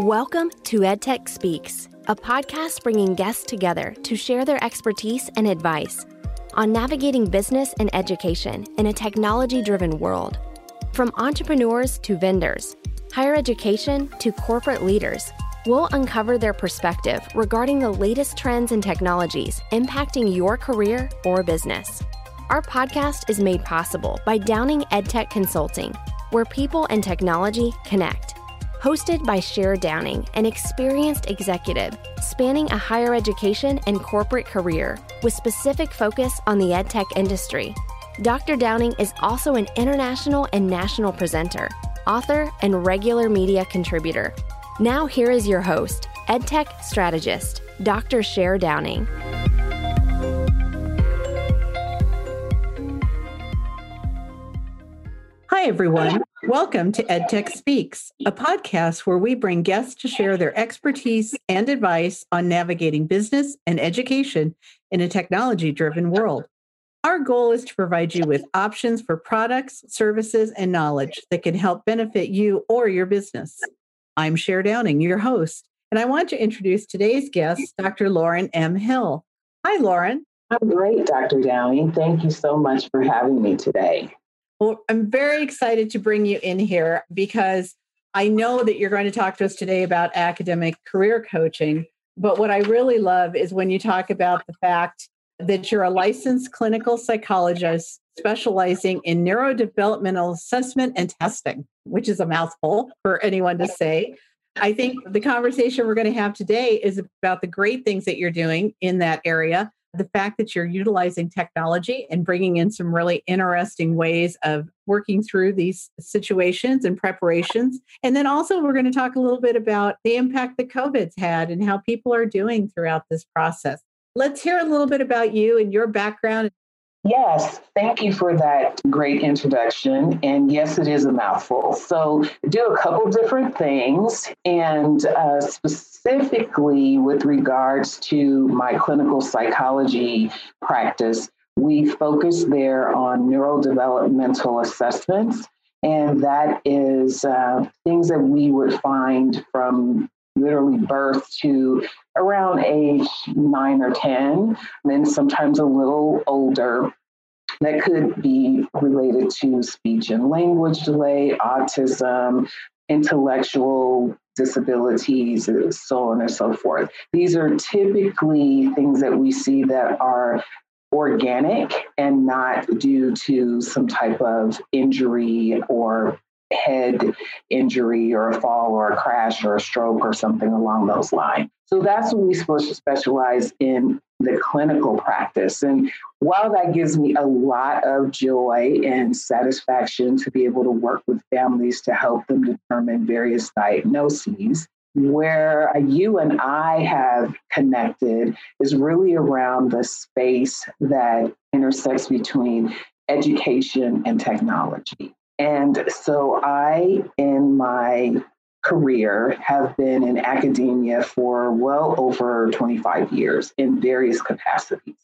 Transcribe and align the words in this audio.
Welcome 0.00 0.50
to 0.64 0.80
EdTech 0.80 1.26
Speaks, 1.26 1.88
a 2.06 2.14
podcast 2.14 2.82
bringing 2.82 3.14
guests 3.14 3.44
together 3.44 3.94
to 4.02 4.14
share 4.14 4.44
their 4.44 4.62
expertise 4.62 5.30
and 5.38 5.46
advice 5.48 6.04
on 6.52 6.70
navigating 6.70 7.24
business 7.24 7.74
and 7.80 7.88
education 7.94 8.66
in 8.76 8.88
a 8.88 8.92
technology 8.92 9.62
driven 9.62 9.98
world. 9.98 10.38
From 10.92 11.12
entrepreneurs 11.16 11.96
to 12.00 12.18
vendors, 12.18 12.76
higher 13.10 13.34
education 13.34 14.08
to 14.18 14.32
corporate 14.32 14.82
leaders, 14.82 15.32
we'll 15.64 15.88
uncover 15.92 16.36
their 16.36 16.52
perspective 16.52 17.26
regarding 17.34 17.78
the 17.78 17.90
latest 17.90 18.36
trends 18.36 18.72
and 18.72 18.82
technologies 18.82 19.62
impacting 19.72 20.36
your 20.36 20.58
career 20.58 21.08
or 21.24 21.42
business. 21.42 22.02
Our 22.50 22.60
podcast 22.60 23.30
is 23.30 23.40
made 23.40 23.64
possible 23.64 24.20
by 24.26 24.36
Downing 24.36 24.82
EdTech 24.92 25.30
Consulting, 25.30 25.94
where 26.32 26.44
people 26.44 26.86
and 26.90 27.02
technology 27.02 27.72
connect. 27.86 28.25
Hosted 28.86 29.26
by 29.26 29.40
Cher 29.40 29.74
Downing, 29.74 30.24
an 30.34 30.46
experienced 30.46 31.28
executive 31.28 31.98
spanning 32.22 32.70
a 32.70 32.78
higher 32.78 33.16
education 33.16 33.80
and 33.88 33.98
corporate 34.00 34.46
career 34.46 34.96
with 35.24 35.32
specific 35.32 35.90
focus 35.90 36.40
on 36.46 36.56
the 36.58 36.66
edtech 36.66 37.06
industry. 37.16 37.74
Dr. 38.22 38.54
Downing 38.54 38.94
is 39.00 39.12
also 39.18 39.56
an 39.56 39.66
international 39.74 40.46
and 40.52 40.68
national 40.68 41.12
presenter, 41.12 41.68
author, 42.06 42.48
and 42.62 42.86
regular 42.86 43.28
media 43.28 43.64
contributor. 43.64 44.32
Now, 44.78 45.04
here 45.04 45.32
is 45.32 45.48
your 45.48 45.62
host, 45.62 46.06
EdTech 46.28 46.84
strategist, 46.84 47.62
Dr. 47.82 48.22
Cher 48.22 48.56
Downing. 48.56 49.08
Hi, 55.58 55.68
everyone. 55.68 56.22
Welcome 56.46 56.92
to 56.92 57.02
EdTech 57.04 57.48
Speaks, 57.48 58.12
a 58.26 58.30
podcast 58.30 59.06
where 59.06 59.16
we 59.16 59.34
bring 59.34 59.62
guests 59.62 59.94
to 60.02 60.06
share 60.06 60.36
their 60.36 60.56
expertise 60.56 61.34
and 61.48 61.70
advice 61.70 62.26
on 62.30 62.46
navigating 62.46 63.06
business 63.06 63.56
and 63.66 63.80
education 63.80 64.54
in 64.90 65.00
a 65.00 65.08
technology 65.08 65.72
driven 65.72 66.10
world. 66.10 66.44
Our 67.04 67.20
goal 67.20 67.52
is 67.52 67.64
to 67.64 67.74
provide 67.74 68.14
you 68.14 68.26
with 68.26 68.44
options 68.52 69.00
for 69.00 69.16
products, 69.16 69.82
services, 69.88 70.52
and 70.58 70.70
knowledge 70.70 71.22
that 71.30 71.42
can 71.42 71.54
help 71.54 71.86
benefit 71.86 72.28
you 72.28 72.66
or 72.68 72.86
your 72.86 73.06
business. 73.06 73.58
I'm 74.14 74.36
Cher 74.36 74.62
Downing, 74.62 75.00
your 75.00 75.18
host, 75.18 75.66
and 75.90 75.98
I 75.98 76.04
want 76.04 76.28
to 76.28 76.40
introduce 76.40 76.84
today's 76.84 77.30
guest, 77.30 77.72
Dr. 77.78 78.10
Loren 78.10 78.50
M. 78.52 78.76
Hill. 78.76 79.24
Hi, 79.64 79.80
Loren. 79.80 80.26
I'm 80.50 80.68
great, 80.68 81.06
Dr. 81.06 81.40
Downing. 81.40 81.92
Thank 81.92 82.24
you 82.24 82.30
so 82.30 82.58
much 82.58 82.90
for 82.90 83.02
having 83.02 83.40
me 83.40 83.56
today. 83.56 84.12
Well, 84.58 84.84
I'm 84.88 85.10
very 85.10 85.42
excited 85.42 85.90
to 85.90 85.98
bring 85.98 86.24
you 86.24 86.38
in 86.42 86.58
here 86.58 87.04
because 87.12 87.74
I 88.14 88.28
know 88.28 88.64
that 88.64 88.78
you're 88.78 88.90
going 88.90 89.04
to 89.04 89.10
talk 89.10 89.36
to 89.38 89.44
us 89.44 89.54
today 89.54 89.82
about 89.82 90.10
academic 90.14 90.76
career 90.86 91.26
coaching. 91.30 91.84
But 92.16 92.38
what 92.38 92.50
I 92.50 92.60
really 92.60 92.98
love 92.98 93.36
is 93.36 93.52
when 93.52 93.68
you 93.68 93.78
talk 93.78 94.08
about 94.08 94.46
the 94.46 94.54
fact 94.54 95.10
that 95.38 95.70
you're 95.70 95.82
a 95.82 95.90
licensed 95.90 96.52
clinical 96.52 96.96
psychologist 96.96 98.00
specializing 98.18 99.02
in 99.04 99.22
neurodevelopmental 99.22 100.32
assessment 100.32 100.94
and 100.96 101.14
testing, 101.20 101.66
which 101.84 102.08
is 102.08 102.20
a 102.20 102.26
mouthful 102.26 102.90
for 103.02 103.22
anyone 103.22 103.58
to 103.58 103.68
say. 103.68 104.16
I 104.58 104.72
think 104.72 104.96
the 105.12 105.20
conversation 105.20 105.86
we're 105.86 105.94
going 105.94 106.06
to 106.06 106.18
have 106.18 106.32
today 106.32 106.80
is 106.82 106.98
about 107.22 107.42
the 107.42 107.46
great 107.46 107.84
things 107.84 108.06
that 108.06 108.16
you're 108.16 108.30
doing 108.30 108.72
in 108.80 109.00
that 109.00 109.20
area 109.26 109.70
the 109.98 110.08
fact 110.12 110.38
that 110.38 110.54
you're 110.54 110.64
utilizing 110.64 111.28
technology 111.28 112.06
and 112.10 112.24
bringing 112.24 112.56
in 112.56 112.70
some 112.70 112.94
really 112.94 113.22
interesting 113.26 113.96
ways 113.96 114.36
of 114.44 114.68
working 114.86 115.22
through 115.22 115.52
these 115.52 115.90
situations 116.00 116.84
and 116.84 116.96
preparations. 116.96 117.80
And 118.02 118.14
then 118.14 118.26
also, 118.26 118.62
we're 118.62 118.72
going 118.72 118.84
to 118.84 118.90
talk 118.90 119.16
a 119.16 119.20
little 119.20 119.40
bit 119.40 119.56
about 119.56 119.96
the 120.04 120.16
impact 120.16 120.58
that 120.58 120.68
COVID's 120.68 121.14
had 121.18 121.50
and 121.50 121.64
how 121.64 121.78
people 121.78 122.14
are 122.14 122.26
doing 122.26 122.68
throughout 122.68 123.04
this 123.10 123.24
process. 123.24 123.82
Let's 124.14 124.42
hear 124.42 124.58
a 124.58 124.64
little 124.64 124.86
bit 124.86 125.00
about 125.00 125.34
you 125.34 125.58
and 125.58 125.72
your 125.72 125.86
background 125.86 126.50
Yes, 127.06 127.60
thank 127.76 128.02
you 128.02 128.12
for 128.12 128.36
that 128.36 128.80
great 128.90 129.22
introduction. 129.22 130.18
And 130.24 130.50
yes, 130.50 130.76
it 130.76 130.88
is 130.88 131.04
a 131.04 131.12
mouthful. 131.12 131.72
So, 131.72 132.24
do 132.48 132.66
a 132.66 132.76
couple 132.76 133.08
different 133.10 133.56
things, 133.56 134.28
and 134.44 135.06
uh, 135.06 135.40
specifically 135.40 136.98
with 136.98 137.24
regards 137.24 138.00
to 138.00 138.48
my 138.48 138.74
clinical 138.74 139.20
psychology 139.20 140.32
practice, 140.60 141.30
we 141.54 141.88
focus 141.88 142.44
there 142.44 142.92
on 142.92 143.28
neurodevelopmental 143.28 144.64
assessments. 144.64 145.46
And 145.84 146.24
that 146.24 146.60
is 146.64 147.24
uh, 147.24 147.68
things 147.84 148.08
that 148.08 148.18
we 148.18 148.50
would 148.50 148.80
find 148.80 149.44
from 149.52 150.10
literally 150.36 150.78
birth 150.78 151.28
to 151.40 151.86
around 152.16 152.64
age 152.64 153.08
nine 153.34 153.82
or 153.82 153.92
10, 153.92 154.56
and 154.84 155.08
sometimes 155.08 155.58
a 155.58 155.64
little 155.64 156.22
older. 156.26 156.94
That 157.60 157.82
could 157.82 158.20
be 158.20 158.66
related 158.74 159.30
to 159.40 159.62
speech 159.62 160.10
and 160.10 160.28
language 160.28 160.82
delay, 160.84 161.38
autism, 161.40 162.48
intellectual 162.88 164.16
disabilities, 164.36 165.48
so 165.70 166.10
on 166.10 166.20
and 166.20 166.30
so 166.30 166.52
forth. 166.52 166.90
These 167.12 167.34
are 167.34 167.56
typically 167.56 168.68
things 168.74 169.00
that 169.00 169.16
we 169.16 169.32
see 169.32 169.64
that 169.64 169.98
are 170.00 170.44
organic 170.92 171.72
and 171.98 172.26
not 172.26 172.66
due 172.78 173.14
to 173.14 173.60
some 173.60 173.88
type 173.88 174.20
of 174.20 174.60
injury 174.72 175.62
or 175.68 176.20
head 176.52 177.14
injury 177.50 178.14
or 178.14 178.30
a 178.30 178.40
fall 178.40 178.72
or 178.72 178.90
a 178.90 178.96
crash 178.96 179.44
or 179.44 179.56
a 179.56 179.60
stroke 179.60 180.04
or 180.04 180.12
something 180.12 180.52
along 180.52 180.86
those 180.86 181.12
lines. 181.12 181.50
So 181.66 181.80
that's 181.80 182.14
what 182.14 182.22
we're 182.22 182.34
supposed 182.34 182.68
to 182.68 182.74
specialize 182.74 183.52
in 183.58 184.00
the 184.20 184.40
clinical 184.42 184.96
practice. 184.98 185.62
And 185.62 185.90
while 186.20 186.50
that 186.52 186.72
gives 186.72 186.96
me 186.96 187.14
a 187.14 187.26
lot 187.26 187.84
of 187.84 188.10
joy 188.12 188.80
and 188.84 189.16
satisfaction 189.16 190.16
to 190.18 190.30
be 190.30 190.44
able 190.44 190.62
to 190.64 190.70
work 190.70 191.02
with 191.06 191.20
families 191.30 191.80
to 191.82 191.94
help 191.94 192.26
them 192.28 192.44
determine 192.44 193.06
various 193.06 193.50
diagnoses, 193.56 194.68
where 194.94 195.76
you 195.86 196.18
and 196.18 196.40
I 196.40 196.80
have 196.82 197.34
connected 197.52 198.34
is 198.60 198.74
really 198.74 199.14
around 199.14 199.70
the 199.70 199.84
space 199.84 200.64
that 200.80 201.30
intersects 201.52 202.08
between 202.08 202.74
education 203.08 204.02
and 204.06 204.18
technology. 204.18 205.14
And 205.38 205.84
so 205.88 206.40
I, 206.42 207.04
in 207.18 207.56
my 207.56 208.22
career, 208.62 209.36
have 209.40 209.76
been 209.76 210.02
in 210.02 210.18
academia 210.18 211.02
for 211.02 211.52
well 211.52 211.94
over 211.98 212.50
25 212.50 213.12
years 213.12 213.52
in 213.58 213.80
various 213.80 214.20
capacities. 214.20 214.96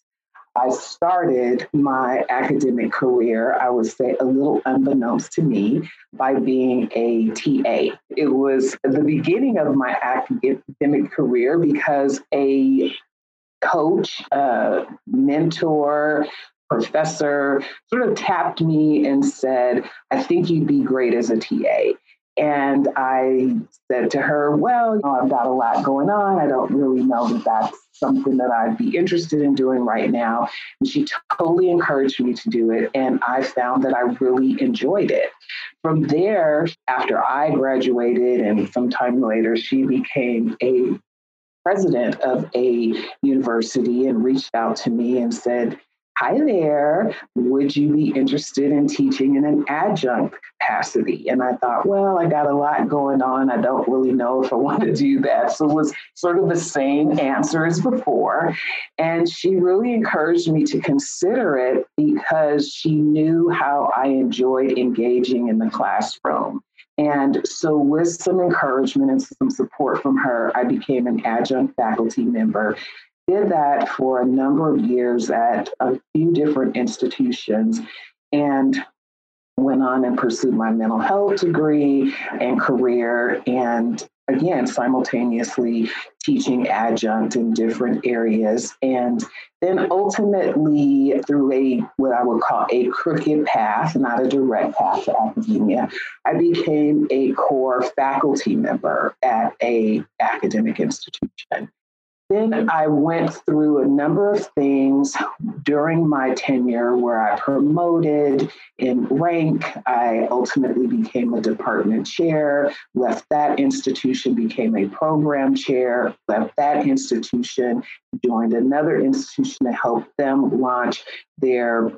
I 0.54 0.68
started 0.70 1.66
my 1.72 2.24
academic 2.28 2.92
career, 2.92 3.54
I 3.54 3.70
would 3.70 3.86
say 3.86 4.16
a 4.20 4.24
little 4.24 4.60
unbeknownst 4.66 5.32
to 5.34 5.42
me, 5.42 5.88
by 6.12 6.34
being 6.34 6.90
a 6.94 7.30
TA. 7.30 7.96
It 8.10 8.26
was 8.26 8.76
the 8.82 9.00
beginning 9.00 9.56
of 9.56 9.74
my 9.74 9.96
academic 10.02 11.10
career 11.10 11.58
because 11.58 12.20
a 12.34 12.92
coach, 13.62 14.22
a 14.30 14.84
mentor, 15.06 16.26
professor 16.74 17.62
sort 17.88 18.08
of 18.08 18.16
tapped 18.16 18.60
me 18.60 19.06
and 19.06 19.24
said, 19.24 19.88
I 20.10 20.22
think 20.22 20.50
you'd 20.50 20.66
be 20.66 20.82
great 20.82 21.14
as 21.14 21.30
a 21.30 21.36
TA. 21.36 21.92
And 22.36 22.88
I 22.96 23.56
said 23.90 24.10
to 24.12 24.22
her, 24.22 24.56
Well, 24.56 24.96
you 24.96 25.02
know, 25.04 25.20
I've 25.20 25.28
got 25.28 25.46
a 25.46 25.52
lot 25.52 25.84
going 25.84 26.08
on. 26.08 26.38
I 26.38 26.46
don't 26.46 26.72
really 26.72 27.02
know 27.02 27.28
that 27.28 27.44
that's 27.44 27.76
something 27.92 28.38
that 28.38 28.50
I'd 28.50 28.78
be 28.78 28.96
interested 28.96 29.42
in 29.42 29.54
doing 29.54 29.80
right 29.80 30.10
now. 30.10 30.48
And 30.80 30.88
she 30.88 31.06
totally 31.36 31.70
encouraged 31.70 32.20
me 32.20 32.32
to 32.32 32.48
do 32.48 32.70
it. 32.70 32.90
And 32.94 33.20
I 33.26 33.42
found 33.42 33.84
that 33.84 33.94
I 33.94 34.00
really 34.20 34.60
enjoyed 34.62 35.10
it. 35.10 35.30
From 35.82 36.02
there, 36.02 36.66
after 36.88 37.22
I 37.22 37.50
graduated 37.50 38.40
and 38.40 38.72
sometime 38.72 39.20
later, 39.20 39.54
she 39.56 39.82
became 39.84 40.56
a 40.62 40.98
president 41.64 42.20
of 42.22 42.50
a 42.54 42.94
university 43.22 44.06
and 44.06 44.24
reached 44.24 44.54
out 44.54 44.76
to 44.76 44.90
me 44.90 45.18
and 45.18 45.32
said, 45.32 45.78
Hi 46.22 46.38
there, 46.38 47.16
would 47.34 47.74
you 47.74 47.92
be 47.92 48.10
interested 48.10 48.70
in 48.70 48.86
teaching 48.86 49.34
in 49.34 49.44
an 49.44 49.64
adjunct 49.66 50.36
capacity? 50.60 51.28
And 51.28 51.42
I 51.42 51.56
thought, 51.56 51.84
well, 51.84 52.16
I 52.16 52.26
got 52.26 52.46
a 52.46 52.54
lot 52.54 52.88
going 52.88 53.20
on. 53.20 53.50
I 53.50 53.60
don't 53.60 53.88
really 53.88 54.12
know 54.12 54.40
if 54.40 54.52
I 54.52 54.54
want 54.54 54.84
to 54.84 54.94
do 54.94 55.18
that. 55.22 55.50
So 55.50 55.68
it 55.68 55.74
was 55.74 55.92
sort 56.14 56.38
of 56.38 56.48
the 56.48 56.54
same 56.54 57.18
answer 57.18 57.66
as 57.66 57.80
before. 57.80 58.56
And 58.98 59.28
she 59.28 59.56
really 59.56 59.94
encouraged 59.94 60.48
me 60.48 60.62
to 60.66 60.78
consider 60.78 61.58
it 61.58 61.88
because 61.96 62.72
she 62.72 62.94
knew 62.94 63.48
how 63.48 63.90
I 63.96 64.06
enjoyed 64.06 64.78
engaging 64.78 65.48
in 65.48 65.58
the 65.58 65.70
classroom. 65.70 66.60
And 66.98 67.40
so, 67.44 67.76
with 67.78 68.08
some 68.08 68.38
encouragement 68.38 69.10
and 69.10 69.20
some 69.20 69.50
support 69.50 70.02
from 70.02 70.18
her, 70.18 70.52
I 70.54 70.64
became 70.64 71.06
an 71.06 71.24
adjunct 71.24 71.74
faculty 71.74 72.22
member 72.22 72.76
did 73.28 73.50
that 73.50 73.88
for 73.88 74.20
a 74.20 74.26
number 74.26 74.74
of 74.74 74.80
years 74.84 75.30
at 75.30 75.68
a 75.80 76.00
few 76.14 76.32
different 76.32 76.76
institutions 76.76 77.80
and 78.32 78.84
went 79.56 79.82
on 79.82 80.04
and 80.04 80.18
pursued 80.18 80.54
my 80.54 80.70
mental 80.70 80.98
health 80.98 81.40
degree 81.40 82.14
and 82.40 82.60
career 82.60 83.42
and 83.46 84.08
again, 84.28 84.66
simultaneously 84.66 85.90
teaching 86.22 86.68
adjunct 86.68 87.36
in 87.36 87.52
different 87.52 88.06
areas. 88.06 88.74
And 88.82 89.22
then 89.60 89.90
ultimately, 89.90 91.20
through 91.26 91.52
a 91.52 91.78
what 91.96 92.12
I 92.12 92.22
would 92.22 92.42
call 92.42 92.66
a 92.70 92.86
crooked 92.88 93.44
path, 93.46 93.96
not 93.96 94.24
a 94.24 94.28
direct 94.28 94.76
path 94.76 95.04
to 95.04 95.20
academia, 95.20 95.88
I 96.24 96.34
became 96.34 97.06
a 97.10 97.32
core 97.32 97.82
faculty 97.82 98.56
member 98.56 99.14
at 99.22 99.54
a 99.62 100.04
academic 100.20 100.80
institution. 100.80 101.70
Then 102.32 102.70
I 102.70 102.86
went 102.86 103.30
through 103.44 103.82
a 103.82 103.86
number 103.86 104.32
of 104.32 104.46
things 104.54 105.14
during 105.64 106.08
my 106.08 106.32
tenure 106.32 106.96
where 106.96 107.20
I 107.20 107.38
promoted 107.38 108.50
in 108.78 109.04
rank. 109.08 109.66
I 109.86 110.28
ultimately 110.30 110.86
became 110.86 111.34
a 111.34 111.42
department 111.42 112.06
chair, 112.06 112.72
left 112.94 113.26
that 113.28 113.60
institution, 113.60 114.32
became 114.32 114.74
a 114.78 114.88
program 114.88 115.54
chair, 115.54 116.14
left 116.26 116.56
that 116.56 116.86
institution, 116.86 117.82
joined 118.24 118.54
another 118.54 118.98
institution 118.98 119.66
to 119.66 119.72
help 119.72 120.06
them 120.16 120.58
launch 120.58 121.04
their 121.36 121.92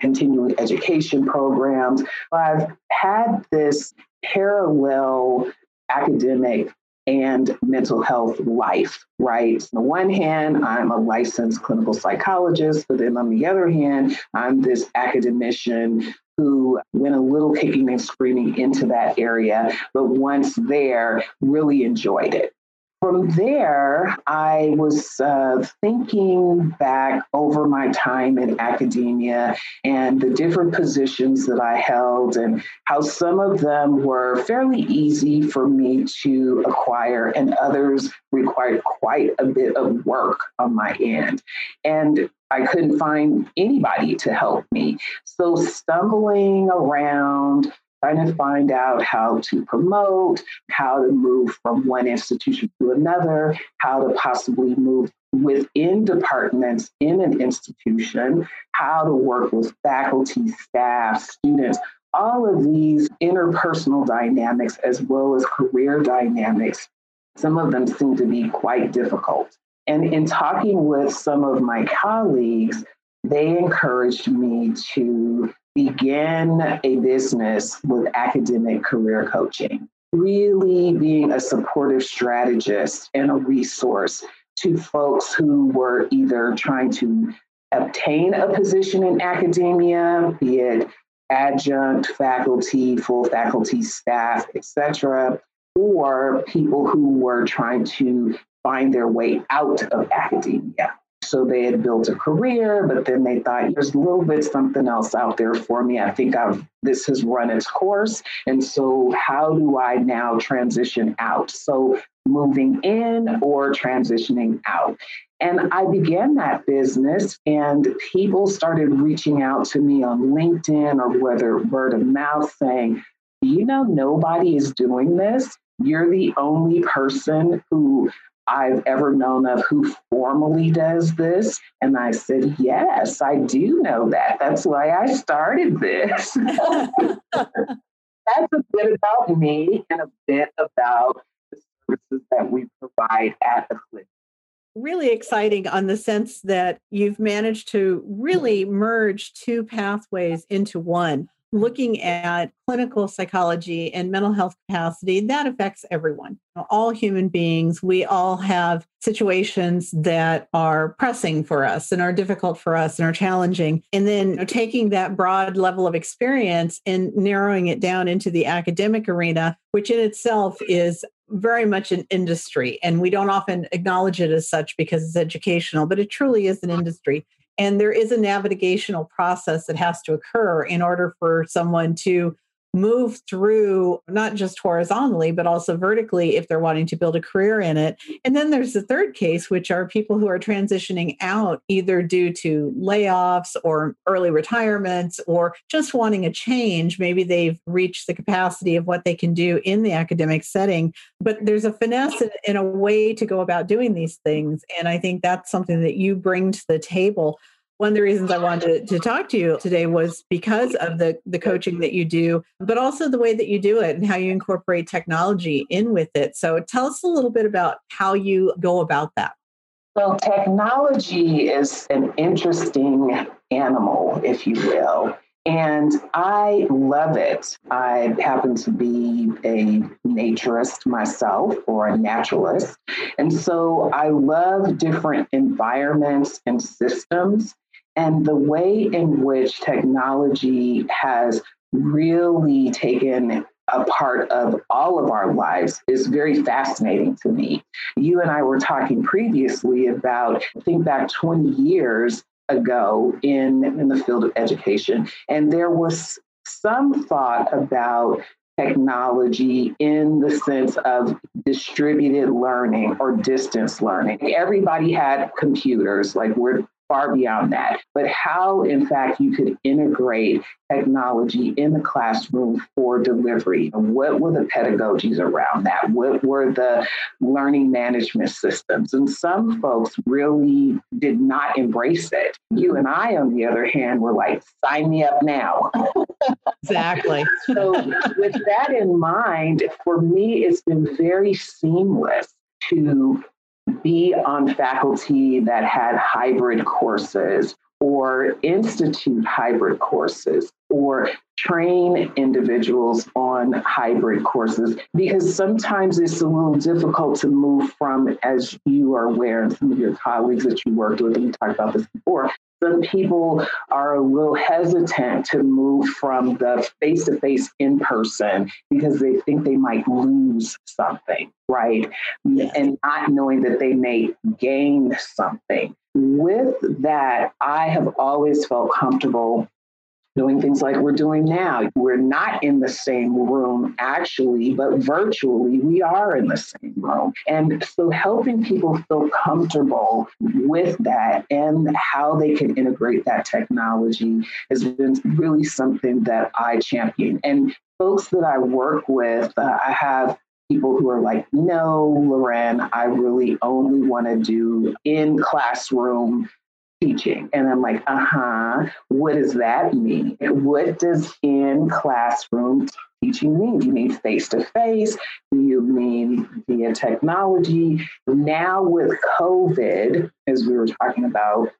continuing 0.00 0.54
education 0.60 1.26
programs. 1.26 2.04
I've 2.30 2.76
had 2.92 3.44
this 3.50 3.92
parallel 4.24 5.50
academic 5.90 6.70
and 7.10 7.58
mental 7.62 8.02
health 8.02 8.38
life, 8.40 9.04
right? 9.18 9.60
On 9.74 9.82
the 9.82 9.88
one 9.88 10.10
hand, 10.10 10.64
I'm 10.64 10.92
a 10.92 10.96
licensed 10.96 11.62
clinical 11.62 11.92
psychologist, 11.92 12.86
but 12.88 12.98
then 12.98 13.16
on 13.16 13.30
the 13.30 13.46
other 13.46 13.68
hand, 13.68 14.16
I'm 14.32 14.62
this 14.62 14.88
academician 14.94 16.14
who 16.36 16.80
went 16.92 17.16
a 17.16 17.20
little 17.20 17.52
kicking 17.52 17.88
and 17.90 18.00
screaming 18.00 18.56
into 18.56 18.86
that 18.86 19.18
area, 19.18 19.76
but 19.92 20.04
once 20.04 20.54
there, 20.54 21.24
really 21.40 21.82
enjoyed 21.82 22.34
it. 22.34 22.54
From 23.00 23.30
there, 23.30 24.14
I 24.26 24.74
was 24.76 25.18
uh, 25.20 25.66
thinking 25.80 26.68
back 26.78 27.24
over 27.32 27.66
my 27.66 27.90
time 27.92 28.36
in 28.36 28.60
academia 28.60 29.56
and 29.84 30.20
the 30.20 30.28
different 30.28 30.74
positions 30.74 31.46
that 31.46 31.60
I 31.60 31.78
held, 31.78 32.36
and 32.36 32.62
how 32.84 33.00
some 33.00 33.40
of 33.40 33.60
them 33.62 34.04
were 34.04 34.44
fairly 34.44 34.82
easy 34.82 35.40
for 35.40 35.66
me 35.66 36.04
to 36.22 36.62
acquire, 36.66 37.28
and 37.28 37.54
others 37.54 38.10
required 38.32 38.84
quite 38.84 39.30
a 39.38 39.46
bit 39.46 39.76
of 39.76 40.04
work 40.04 40.40
on 40.58 40.74
my 40.74 40.94
end. 41.00 41.42
And 41.84 42.28
I 42.50 42.66
couldn't 42.66 42.98
find 42.98 43.48
anybody 43.56 44.14
to 44.16 44.34
help 44.34 44.66
me. 44.72 44.98
So, 45.24 45.56
stumbling 45.56 46.68
around, 46.68 47.72
trying 48.02 48.26
to 48.26 48.34
find 48.34 48.70
out 48.70 49.02
how 49.02 49.38
to 49.44 49.64
promote, 49.66 50.42
how 50.70 51.04
to 51.04 51.10
move 51.10 51.58
from 51.62 51.86
one 51.86 52.06
institution 52.06 52.70
to 52.80 52.92
another, 52.92 53.56
how 53.78 54.06
to 54.06 54.14
possibly 54.14 54.74
move 54.74 55.10
within 55.32 56.04
departments 56.04 56.90
in 57.00 57.20
an 57.20 57.40
institution, 57.40 58.48
how 58.72 59.04
to 59.04 59.14
work 59.14 59.52
with 59.52 59.74
faculty, 59.82 60.48
staff, 60.48 61.22
students. 61.22 61.78
All 62.12 62.48
of 62.48 62.64
these 62.64 63.08
interpersonal 63.22 64.04
dynamics, 64.06 64.78
as 64.78 65.00
well 65.02 65.36
as 65.36 65.44
career 65.44 66.00
dynamics, 66.00 66.88
some 67.36 67.56
of 67.58 67.70
them 67.70 67.86
seem 67.86 68.16
to 68.16 68.26
be 68.26 68.48
quite 68.48 68.92
difficult. 68.92 69.56
And 69.86 70.12
in 70.12 70.26
talking 70.26 70.86
with 70.86 71.14
some 71.14 71.44
of 71.44 71.62
my 71.62 71.84
colleagues, 71.84 72.84
they 73.22 73.56
encouraged 73.56 74.28
me 74.28 74.72
to 74.94 75.54
begin 75.74 76.60
a 76.84 76.96
business 76.96 77.80
with 77.84 78.08
academic 78.14 78.82
career 78.82 79.28
coaching, 79.30 79.88
really 80.12 80.92
being 80.94 81.32
a 81.32 81.40
supportive 81.40 82.02
strategist 82.02 83.10
and 83.14 83.30
a 83.30 83.34
resource 83.34 84.24
to 84.56 84.76
folks 84.76 85.32
who 85.32 85.66
were 85.68 86.08
either 86.10 86.54
trying 86.56 86.90
to 86.90 87.32
obtain 87.72 88.34
a 88.34 88.52
position 88.52 89.04
in 89.04 89.20
academia, 89.20 90.36
be 90.40 90.58
it 90.58 90.88
adjunct 91.30 92.08
faculty, 92.08 92.96
full 92.96 93.24
faculty 93.24 93.82
staff, 93.82 94.46
etc., 94.54 95.40
or 95.76 96.42
people 96.48 96.86
who 96.86 97.18
were 97.18 97.44
trying 97.44 97.84
to 97.84 98.36
find 98.62 98.92
their 98.92 99.08
way 99.08 99.40
out 99.50 99.82
of 99.92 100.10
academia. 100.10 100.92
So 101.30 101.44
they 101.44 101.62
had 101.62 101.80
built 101.80 102.08
a 102.08 102.16
career, 102.16 102.88
but 102.88 103.04
then 103.04 103.22
they 103.22 103.38
thought 103.38 103.72
there's 103.72 103.94
a 103.94 103.98
little 103.98 104.24
bit 104.24 104.42
something 104.42 104.88
else 104.88 105.14
out 105.14 105.36
there 105.36 105.54
for 105.54 105.84
me. 105.84 106.00
I 106.00 106.10
think 106.10 106.34
I've, 106.34 106.66
this 106.82 107.06
has 107.06 107.22
run 107.22 107.50
its 107.50 107.68
course. 107.68 108.20
And 108.48 108.64
so, 108.64 109.14
how 109.16 109.54
do 109.54 109.78
I 109.78 109.94
now 109.94 110.38
transition 110.40 111.14
out? 111.20 111.52
So, 111.52 112.02
moving 112.26 112.80
in 112.82 113.38
or 113.42 113.72
transitioning 113.72 114.60
out. 114.66 114.98
And 115.38 115.72
I 115.72 115.86
began 115.86 116.34
that 116.34 116.66
business, 116.66 117.38
and 117.46 117.86
people 118.12 118.48
started 118.48 118.90
reaching 118.90 119.40
out 119.40 119.66
to 119.66 119.80
me 119.80 120.02
on 120.02 120.32
LinkedIn 120.32 120.98
or 120.98 121.16
whether 121.20 121.58
word 121.58 121.94
of 121.94 122.04
mouth 122.04 122.52
saying, 122.58 123.04
You 123.40 123.64
know, 123.64 123.84
nobody 123.84 124.56
is 124.56 124.72
doing 124.72 125.16
this. 125.16 125.56
You're 125.78 126.10
the 126.10 126.34
only 126.36 126.80
person 126.80 127.62
who 127.70 128.10
I've 128.46 128.82
ever 128.86 129.12
known 129.12 129.46
of 129.46 129.64
who 129.64 129.94
formally 130.10 130.70
does 130.70 131.14
this. 131.14 131.60
And 131.80 131.96
I 131.96 132.10
said, 132.10 132.56
Yes, 132.58 133.22
I 133.22 133.36
do 133.36 133.80
know 133.82 134.10
that. 134.10 134.38
That's 134.40 134.66
why 134.66 134.90
I 134.90 135.06
started 135.14 135.78
this. 135.78 136.36
That's 137.32 138.52
a 138.52 138.64
bit 138.72 138.92
about 138.92 139.36
me 139.36 139.84
and 139.90 140.00
a 140.00 140.10
bit 140.26 140.50
about 140.58 141.22
the 141.50 141.58
services 141.86 142.26
that 142.30 142.50
we 142.50 142.66
provide 142.78 143.34
at 143.44 143.68
the 143.68 143.78
clinic. 143.90 144.06
Really 144.76 145.10
exciting 145.10 145.66
on 145.66 145.86
the 145.86 145.96
sense 145.96 146.40
that 146.42 146.78
you've 146.90 147.18
managed 147.18 147.68
to 147.72 148.04
really 148.06 148.64
merge 148.64 149.32
two 149.32 149.64
pathways 149.64 150.46
into 150.48 150.78
one 150.78 151.28
looking 151.52 152.00
at 152.00 152.52
clinical 152.68 153.08
psychology 153.08 153.92
and 153.92 154.10
mental 154.10 154.32
health 154.32 154.54
capacity, 154.68 155.20
that 155.26 155.46
affects 155.46 155.84
everyone. 155.90 156.38
All 156.68 156.90
human 156.90 157.28
beings, 157.28 157.82
we 157.82 158.04
all 158.04 158.36
have 158.36 158.86
situations 159.00 159.90
that 159.92 160.48
are 160.52 160.90
pressing 160.98 161.42
for 161.42 161.64
us 161.64 161.90
and 161.90 162.02
are 162.02 162.12
difficult 162.12 162.58
for 162.58 162.76
us 162.76 162.98
and 162.98 163.08
are 163.08 163.12
challenging. 163.12 163.82
And 163.92 164.06
then 164.06 164.46
taking 164.46 164.90
that 164.90 165.16
broad 165.16 165.56
level 165.56 165.86
of 165.86 165.94
experience 165.94 166.80
and 166.86 167.14
narrowing 167.16 167.68
it 167.68 167.80
down 167.80 168.08
into 168.08 168.30
the 168.30 168.46
academic 168.46 169.08
arena, 169.08 169.56
which 169.72 169.90
in 169.90 169.98
itself 169.98 170.58
is 170.68 171.04
very 171.30 171.64
much 171.64 171.92
an 171.92 172.06
industry. 172.10 172.78
And 172.82 173.00
we 173.00 173.08
don't 173.08 173.30
often 173.30 173.66
acknowledge 173.72 174.20
it 174.20 174.30
as 174.30 174.48
such 174.48 174.76
because 174.76 175.04
it's 175.04 175.16
educational, 175.16 175.86
but 175.86 175.98
it 175.98 176.10
truly 176.10 176.46
is 176.46 176.62
an 176.62 176.70
industry. 176.70 177.26
And 177.60 177.78
there 177.78 177.92
is 177.92 178.10
a 178.10 178.16
navigational 178.16 179.04
process 179.04 179.66
that 179.66 179.76
has 179.76 180.00
to 180.02 180.14
occur 180.14 180.62
in 180.62 180.80
order 180.80 181.14
for 181.18 181.44
someone 181.46 181.94
to 181.96 182.34
move 182.72 183.20
through 183.28 184.00
not 184.08 184.34
just 184.34 184.58
horizontally 184.58 185.32
but 185.32 185.46
also 185.46 185.76
vertically 185.76 186.36
if 186.36 186.46
they're 186.46 186.60
wanting 186.60 186.86
to 186.86 186.96
build 186.96 187.16
a 187.16 187.20
career 187.20 187.60
in 187.60 187.76
it. 187.76 187.96
And 188.24 188.36
then 188.36 188.50
there's 188.50 188.72
the 188.72 188.82
third 188.82 189.14
case 189.14 189.50
which 189.50 189.70
are 189.70 189.86
people 189.86 190.18
who 190.18 190.28
are 190.28 190.38
transitioning 190.38 191.16
out 191.20 191.62
either 191.68 192.02
due 192.02 192.32
to 192.34 192.74
layoffs 192.78 193.56
or 193.64 193.96
early 194.06 194.30
retirements 194.30 195.20
or 195.26 195.54
just 195.68 195.94
wanting 195.94 196.24
a 196.24 196.32
change. 196.32 196.98
Maybe 196.98 197.24
they've 197.24 197.58
reached 197.66 198.06
the 198.06 198.14
capacity 198.14 198.76
of 198.76 198.86
what 198.86 199.04
they 199.04 199.14
can 199.14 199.34
do 199.34 199.60
in 199.64 199.82
the 199.82 199.92
academic 199.92 200.44
setting 200.44 200.94
but 201.20 201.38
there's 201.42 201.64
a 201.64 201.72
finesse 201.72 202.22
in 202.44 202.56
a 202.56 202.64
way 202.64 203.12
to 203.12 203.26
go 203.26 203.40
about 203.40 203.66
doing 203.66 203.94
these 203.94 204.16
things. 204.24 204.64
And 204.78 204.88
i 204.88 204.98
think 204.98 205.22
that's 205.22 205.50
something 205.50 205.82
that 205.82 205.96
you 205.96 206.14
bring 206.16 206.52
to 206.52 206.64
the 206.68 206.78
table 206.78 207.38
one 207.80 207.88
of 207.88 207.94
the 207.94 208.02
reasons 208.02 208.30
I 208.30 208.36
wanted 208.36 208.86
to, 208.88 208.98
to, 208.98 208.98
talk 208.98 209.30
to 209.30 209.38
you 209.38 209.58
today 209.58 209.86
was 209.86 210.22
because 210.28 210.74
of 210.74 210.98
the, 210.98 211.18
the 211.24 211.38
coaching 211.38 211.78
that 211.80 211.94
you 211.94 212.04
do, 212.04 212.42
but 212.58 212.76
also 212.76 213.08
the 213.08 213.18
way 213.18 213.32
that 213.32 213.48
you 213.48 213.58
do 213.58 213.80
it 213.80 213.96
and 213.96 214.06
how 214.06 214.16
you 214.16 214.30
incorporate 214.30 214.86
technology 214.86 215.64
in 215.70 215.94
with 215.94 216.10
it. 216.14 216.36
So 216.36 216.60
tell 216.60 216.88
us 216.88 217.02
a 217.02 217.06
little 217.06 217.30
bit 217.30 217.46
about 217.46 217.78
how 217.88 218.12
you 218.12 218.52
go 218.60 218.80
about 218.80 219.12
that. 219.16 219.32
Well, 219.96 220.18
technology 220.18 221.48
is 221.48 221.86
an 221.88 222.12
interesting 222.18 223.26
animal, 223.50 224.20
if 224.22 224.46
you 224.46 224.56
will. 224.56 225.16
And 225.46 225.90
I 226.12 226.66
love 226.68 227.16
it. 227.16 227.56
I 227.70 228.14
happen 228.20 228.56
to 228.56 228.70
be 228.70 229.32
a 229.42 229.80
naturist 230.06 230.84
myself 230.84 231.56
or 231.66 231.88
a 231.88 231.96
naturalist. 231.96 232.76
And 233.16 233.32
so 233.32 233.88
I 233.94 234.10
love 234.10 234.76
different 234.76 235.28
environments 235.32 236.42
and 236.44 236.62
systems 236.62 237.54
and 237.96 238.24
the 238.24 238.36
way 238.36 238.88
in 238.92 239.22
which 239.22 239.60
technology 239.60 240.86
has 240.88 241.42
really 241.72 242.70
taken 242.70 243.44
a 243.72 243.84
part 243.84 244.30
of 244.30 244.60
all 244.68 245.02
of 245.02 245.10
our 245.10 245.32
lives 245.32 245.82
is 245.86 246.06
very 246.06 246.42
fascinating 246.42 247.16
to 247.16 247.28
me. 247.28 247.62
You 247.96 248.20
and 248.20 248.30
I 248.30 248.42
were 248.42 248.58
talking 248.58 249.02
previously 249.02 249.86
about, 249.86 250.44
think 250.64 250.84
back 250.84 251.08
20 251.08 251.50
years 251.50 252.24
ago 252.48 253.16
in, 253.22 253.64
in 253.64 253.88
the 253.88 254.02
field 254.02 254.24
of 254.24 254.32
education, 254.36 255.08
and 255.28 255.52
there 255.52 255.70
was 255.70 256.18
some 256.44 257.04
thought 257.04 257.52
about 257.52 258.20
technology 258.58 259.74
in 259.78 260.20
the 260.20 260.36
sense 260.38 260.76
of 260.78 261.16
distributed 261.46 262.30
learning 262.30 262.96
or 263.00 263.16
distance 263.16 263.80
learning. 263.80 264.34
Everybody 264.34 264.92
had 264.92 265.30
computers, 265.38 266.14
like 266.14 266.36
we're 266.36 266.64
far 266.90 267.14
beyond 267.14 267.52
that, 267.52 267.80
but 267.94 268.08
how, 268.08 268.62
in 268.62 268.84
fact, 268.84 269.20
you 269.20 269.30
could 269.30 269.56
integrate 269.62 270.42
technology 270.72 271.50
in 271.50 271.72
the 271.72 271.80
classroom 271.80 272.60
for 272.74 272.98
delivery. 272.98 273.68
What 273.68 274.18
were 274.18 274.32
the 274.32 274.48
pedagogies 274.52 275.20
around 275.20 275.64
that? 275.64 275.88
What 275.90 276.24
were 276.24 276.52
the 276.52 276.84
learning 277.20 277.70
management 277.70 278.30
systems? 278.30 278.92
And 278.92 279.08
some 279.08 279.60
folks 279.60 279.94
really 280.04 280.80
did 280.98 281.20
not 281.20 281.56
embrace 281.56 282.10
it. 282.12 282.36
You 282.50 282.76
and 282.76 282.88
I, 282.88 283.16
on 283.16 283.36
the 283.36 283.46
other 283.46 283.66
hand, 283.66 284.00
were 284.00 284.12
like, 284.12 284.42
sign 284.64 284.90
me 284.90 285.04
up 285.04 285.22
now. 285.22 285.70
exactly. 286.64 287.24
so, 287.46 287.70
with 288.16 288.32
that 288.32 288.74
in 288.76 288.98
mind, 288.98 289.62
for 289.84 290.00
me, 290.00 290.44
it's 290.44 290.62
been 290.62 290.96
very 290.96 291.34
seamless 291.34 292.34
to 292.68 293.22
be 293.82 294.14
on 294.14 294.54
faculty 294.54 295.40
that 295.40 295.64
had 295.64 295.96
hybrid 295.96 296.64
courses 296.64 297.56
or 297.80 298.36
institute 298.42 299.24
hybrid 299.24 299.78
courses 299.78 300.52
or 300.70 301.10
train 301.36 302.12
individuals 302.16 303.08
on 303.16 303.52
hybrid 303.52 304.22
courses 304.24 304.78
because 304.94 305.34
sometimes 305.34 305.98
it's 305.98 306.20
a 306.20 306.26
little 306.26 306.54
difficult 306.54 307.18
to 307.20 307.28
move 307.28 307.72
from, 307.78 308.16
as 308.22 308.58
you 308.66 308.94
are 308.94 309.06
aware, 309.06 309.42
and 309.42 309.56
some 309.56 309.72
of 309.72 309.78
your 309.78 309.94
colleagues 309.96 310.44
that 310.44 310.64
you 310.64 310.74
worked 310.74 311.00
with, 311.00 311.16
and 311.16 311.26
we 311.26 311.32
talked 311.32 311.54
about 311.54 311.72
this 311.72 311.86
before, 311.94 312.30
some 312.62 312.82
people 312.82 313.46
are 313.70 313.94
a 313.94 314.02
little 314.02 314.34
hesitant 314.34 315.24
to 315.26 315.42
move 315.42 315.88
from 315.88 316.36
the 316.36 316.68
face 316.80 317.04
to 317.04 317.18
face 317.18 317.50
in 317.58 317.78
person 317.78 318.50
because 318.70 319.00
they 319.00 319.16
think 319.20 319.44
they 319.44 319.56
might 319.56 319.88
lose 319.88 320.58
something, 320.66 321.32
right? 321.48 321.90
Yes. 322.24 322.52
And 322.54 322.78
not 322.84 323.08
knowing 323.08 323.40
that 323.42 323.60
they 323.60 323.72
may 323.72 324.10
gain 324.38 324.94
something. 324.98 325.74
With 325.94 326.82
that, 326.82 327.32
I 327.40 327.68
have 327.68 327.94
always 327.98 328.44
felt 328.46 328.72
comfortable 328.74 329.48
doing 330.16 330.40
things 330.40 330.60
like 330.62 330.76
we're 330.76 330.92
doing 330.92 331.24
now. 331.24 331.70
We're 331.74 331.96
not 331.96 332.42
in 332.42 332.60
the 332.60 332.68
same 332.68 333.14
room 333.16 333.74
actually, 333.78 334.54
but 334.54 334.78
virtually 334.78 335.58
we 335.58 335.82
are 335.82 336.16
in 336.16 336.26
the 336.26 336.36
same 336.36 336.74
room. 336.76 337.12
And 337.28 337.64
so 337.64 337.90
helping 337.90 338.44
people 338.44 338.76
feel 338.88 339.08
comfortable 339.10 340.08
with 340.20 340.76
that 340.80 341.26
and 341.30 341.74
how 341.76 342.16
they 342.16 342.34
can 342.34 342.56
integrate 342.56 343.04
that 343.04 343.24
technology 343.24 344.20
has 344.50 344.64
been 344.64 345.00
really 345.04 345.44
something 345.44 346.02
that 346.04 346.30
I 346.34 346.58
champion. 346.58 347.20
And 347.22 347.54
folks 347.78 348.08
that 348.08 348.24
I 348.24 348.38
work 348.38 348.88
with, 348.88 349.32
uh, 349.38 349.58
I 349.64 349.72
have 349.72 350.18
people 350.50 350.76
who 350.76 350.90
are 350.90 351.00
like, 351.00 351.26
no, 351.32 351.86
Loren, 352.06 352.68
I 352.72 352.84
really 352.84 353.38
only 353.40 353.86
want 353.86 354.06
to 354.06 354.16
do 354.16 354.74
in 354.84 355.18
classroom 355.18 356.28
teaching. 356.80 357.28
And 357.32 357.48
I'm 357.48 357.60
like, 357.60 357.82
uh 357.86 358.04
huh, 358.04 358.66
what 358.88 359.14
does 359.14 359.34
that 359.34 359.74
mean? 359.74 360.16
What 360.20 360.78
does 360.78 361.14
in 361.22 361.68
classroom 361.68 362.68
teaching 363.02 363.38
mean? 363.38 363.58
Do 363.58 363.66
you 363.66 363.72
mean 363.72 363.92
face 363.92 364.28
to 364.30 364.44
face? 364.44 364.96
Do 365.32 365.42
you 365.42 365.60
mean 365.60 366.44
via 366.48 366.74
technology? 366.74 367.86
Now 368.06 368.62
with 368.62 368.96
COVID, 369.18 370.10
as 370.26 370.46
we 370.46 370.56
were 370.56 370.66
talking 370.66 371.04
about, 371.04 371.50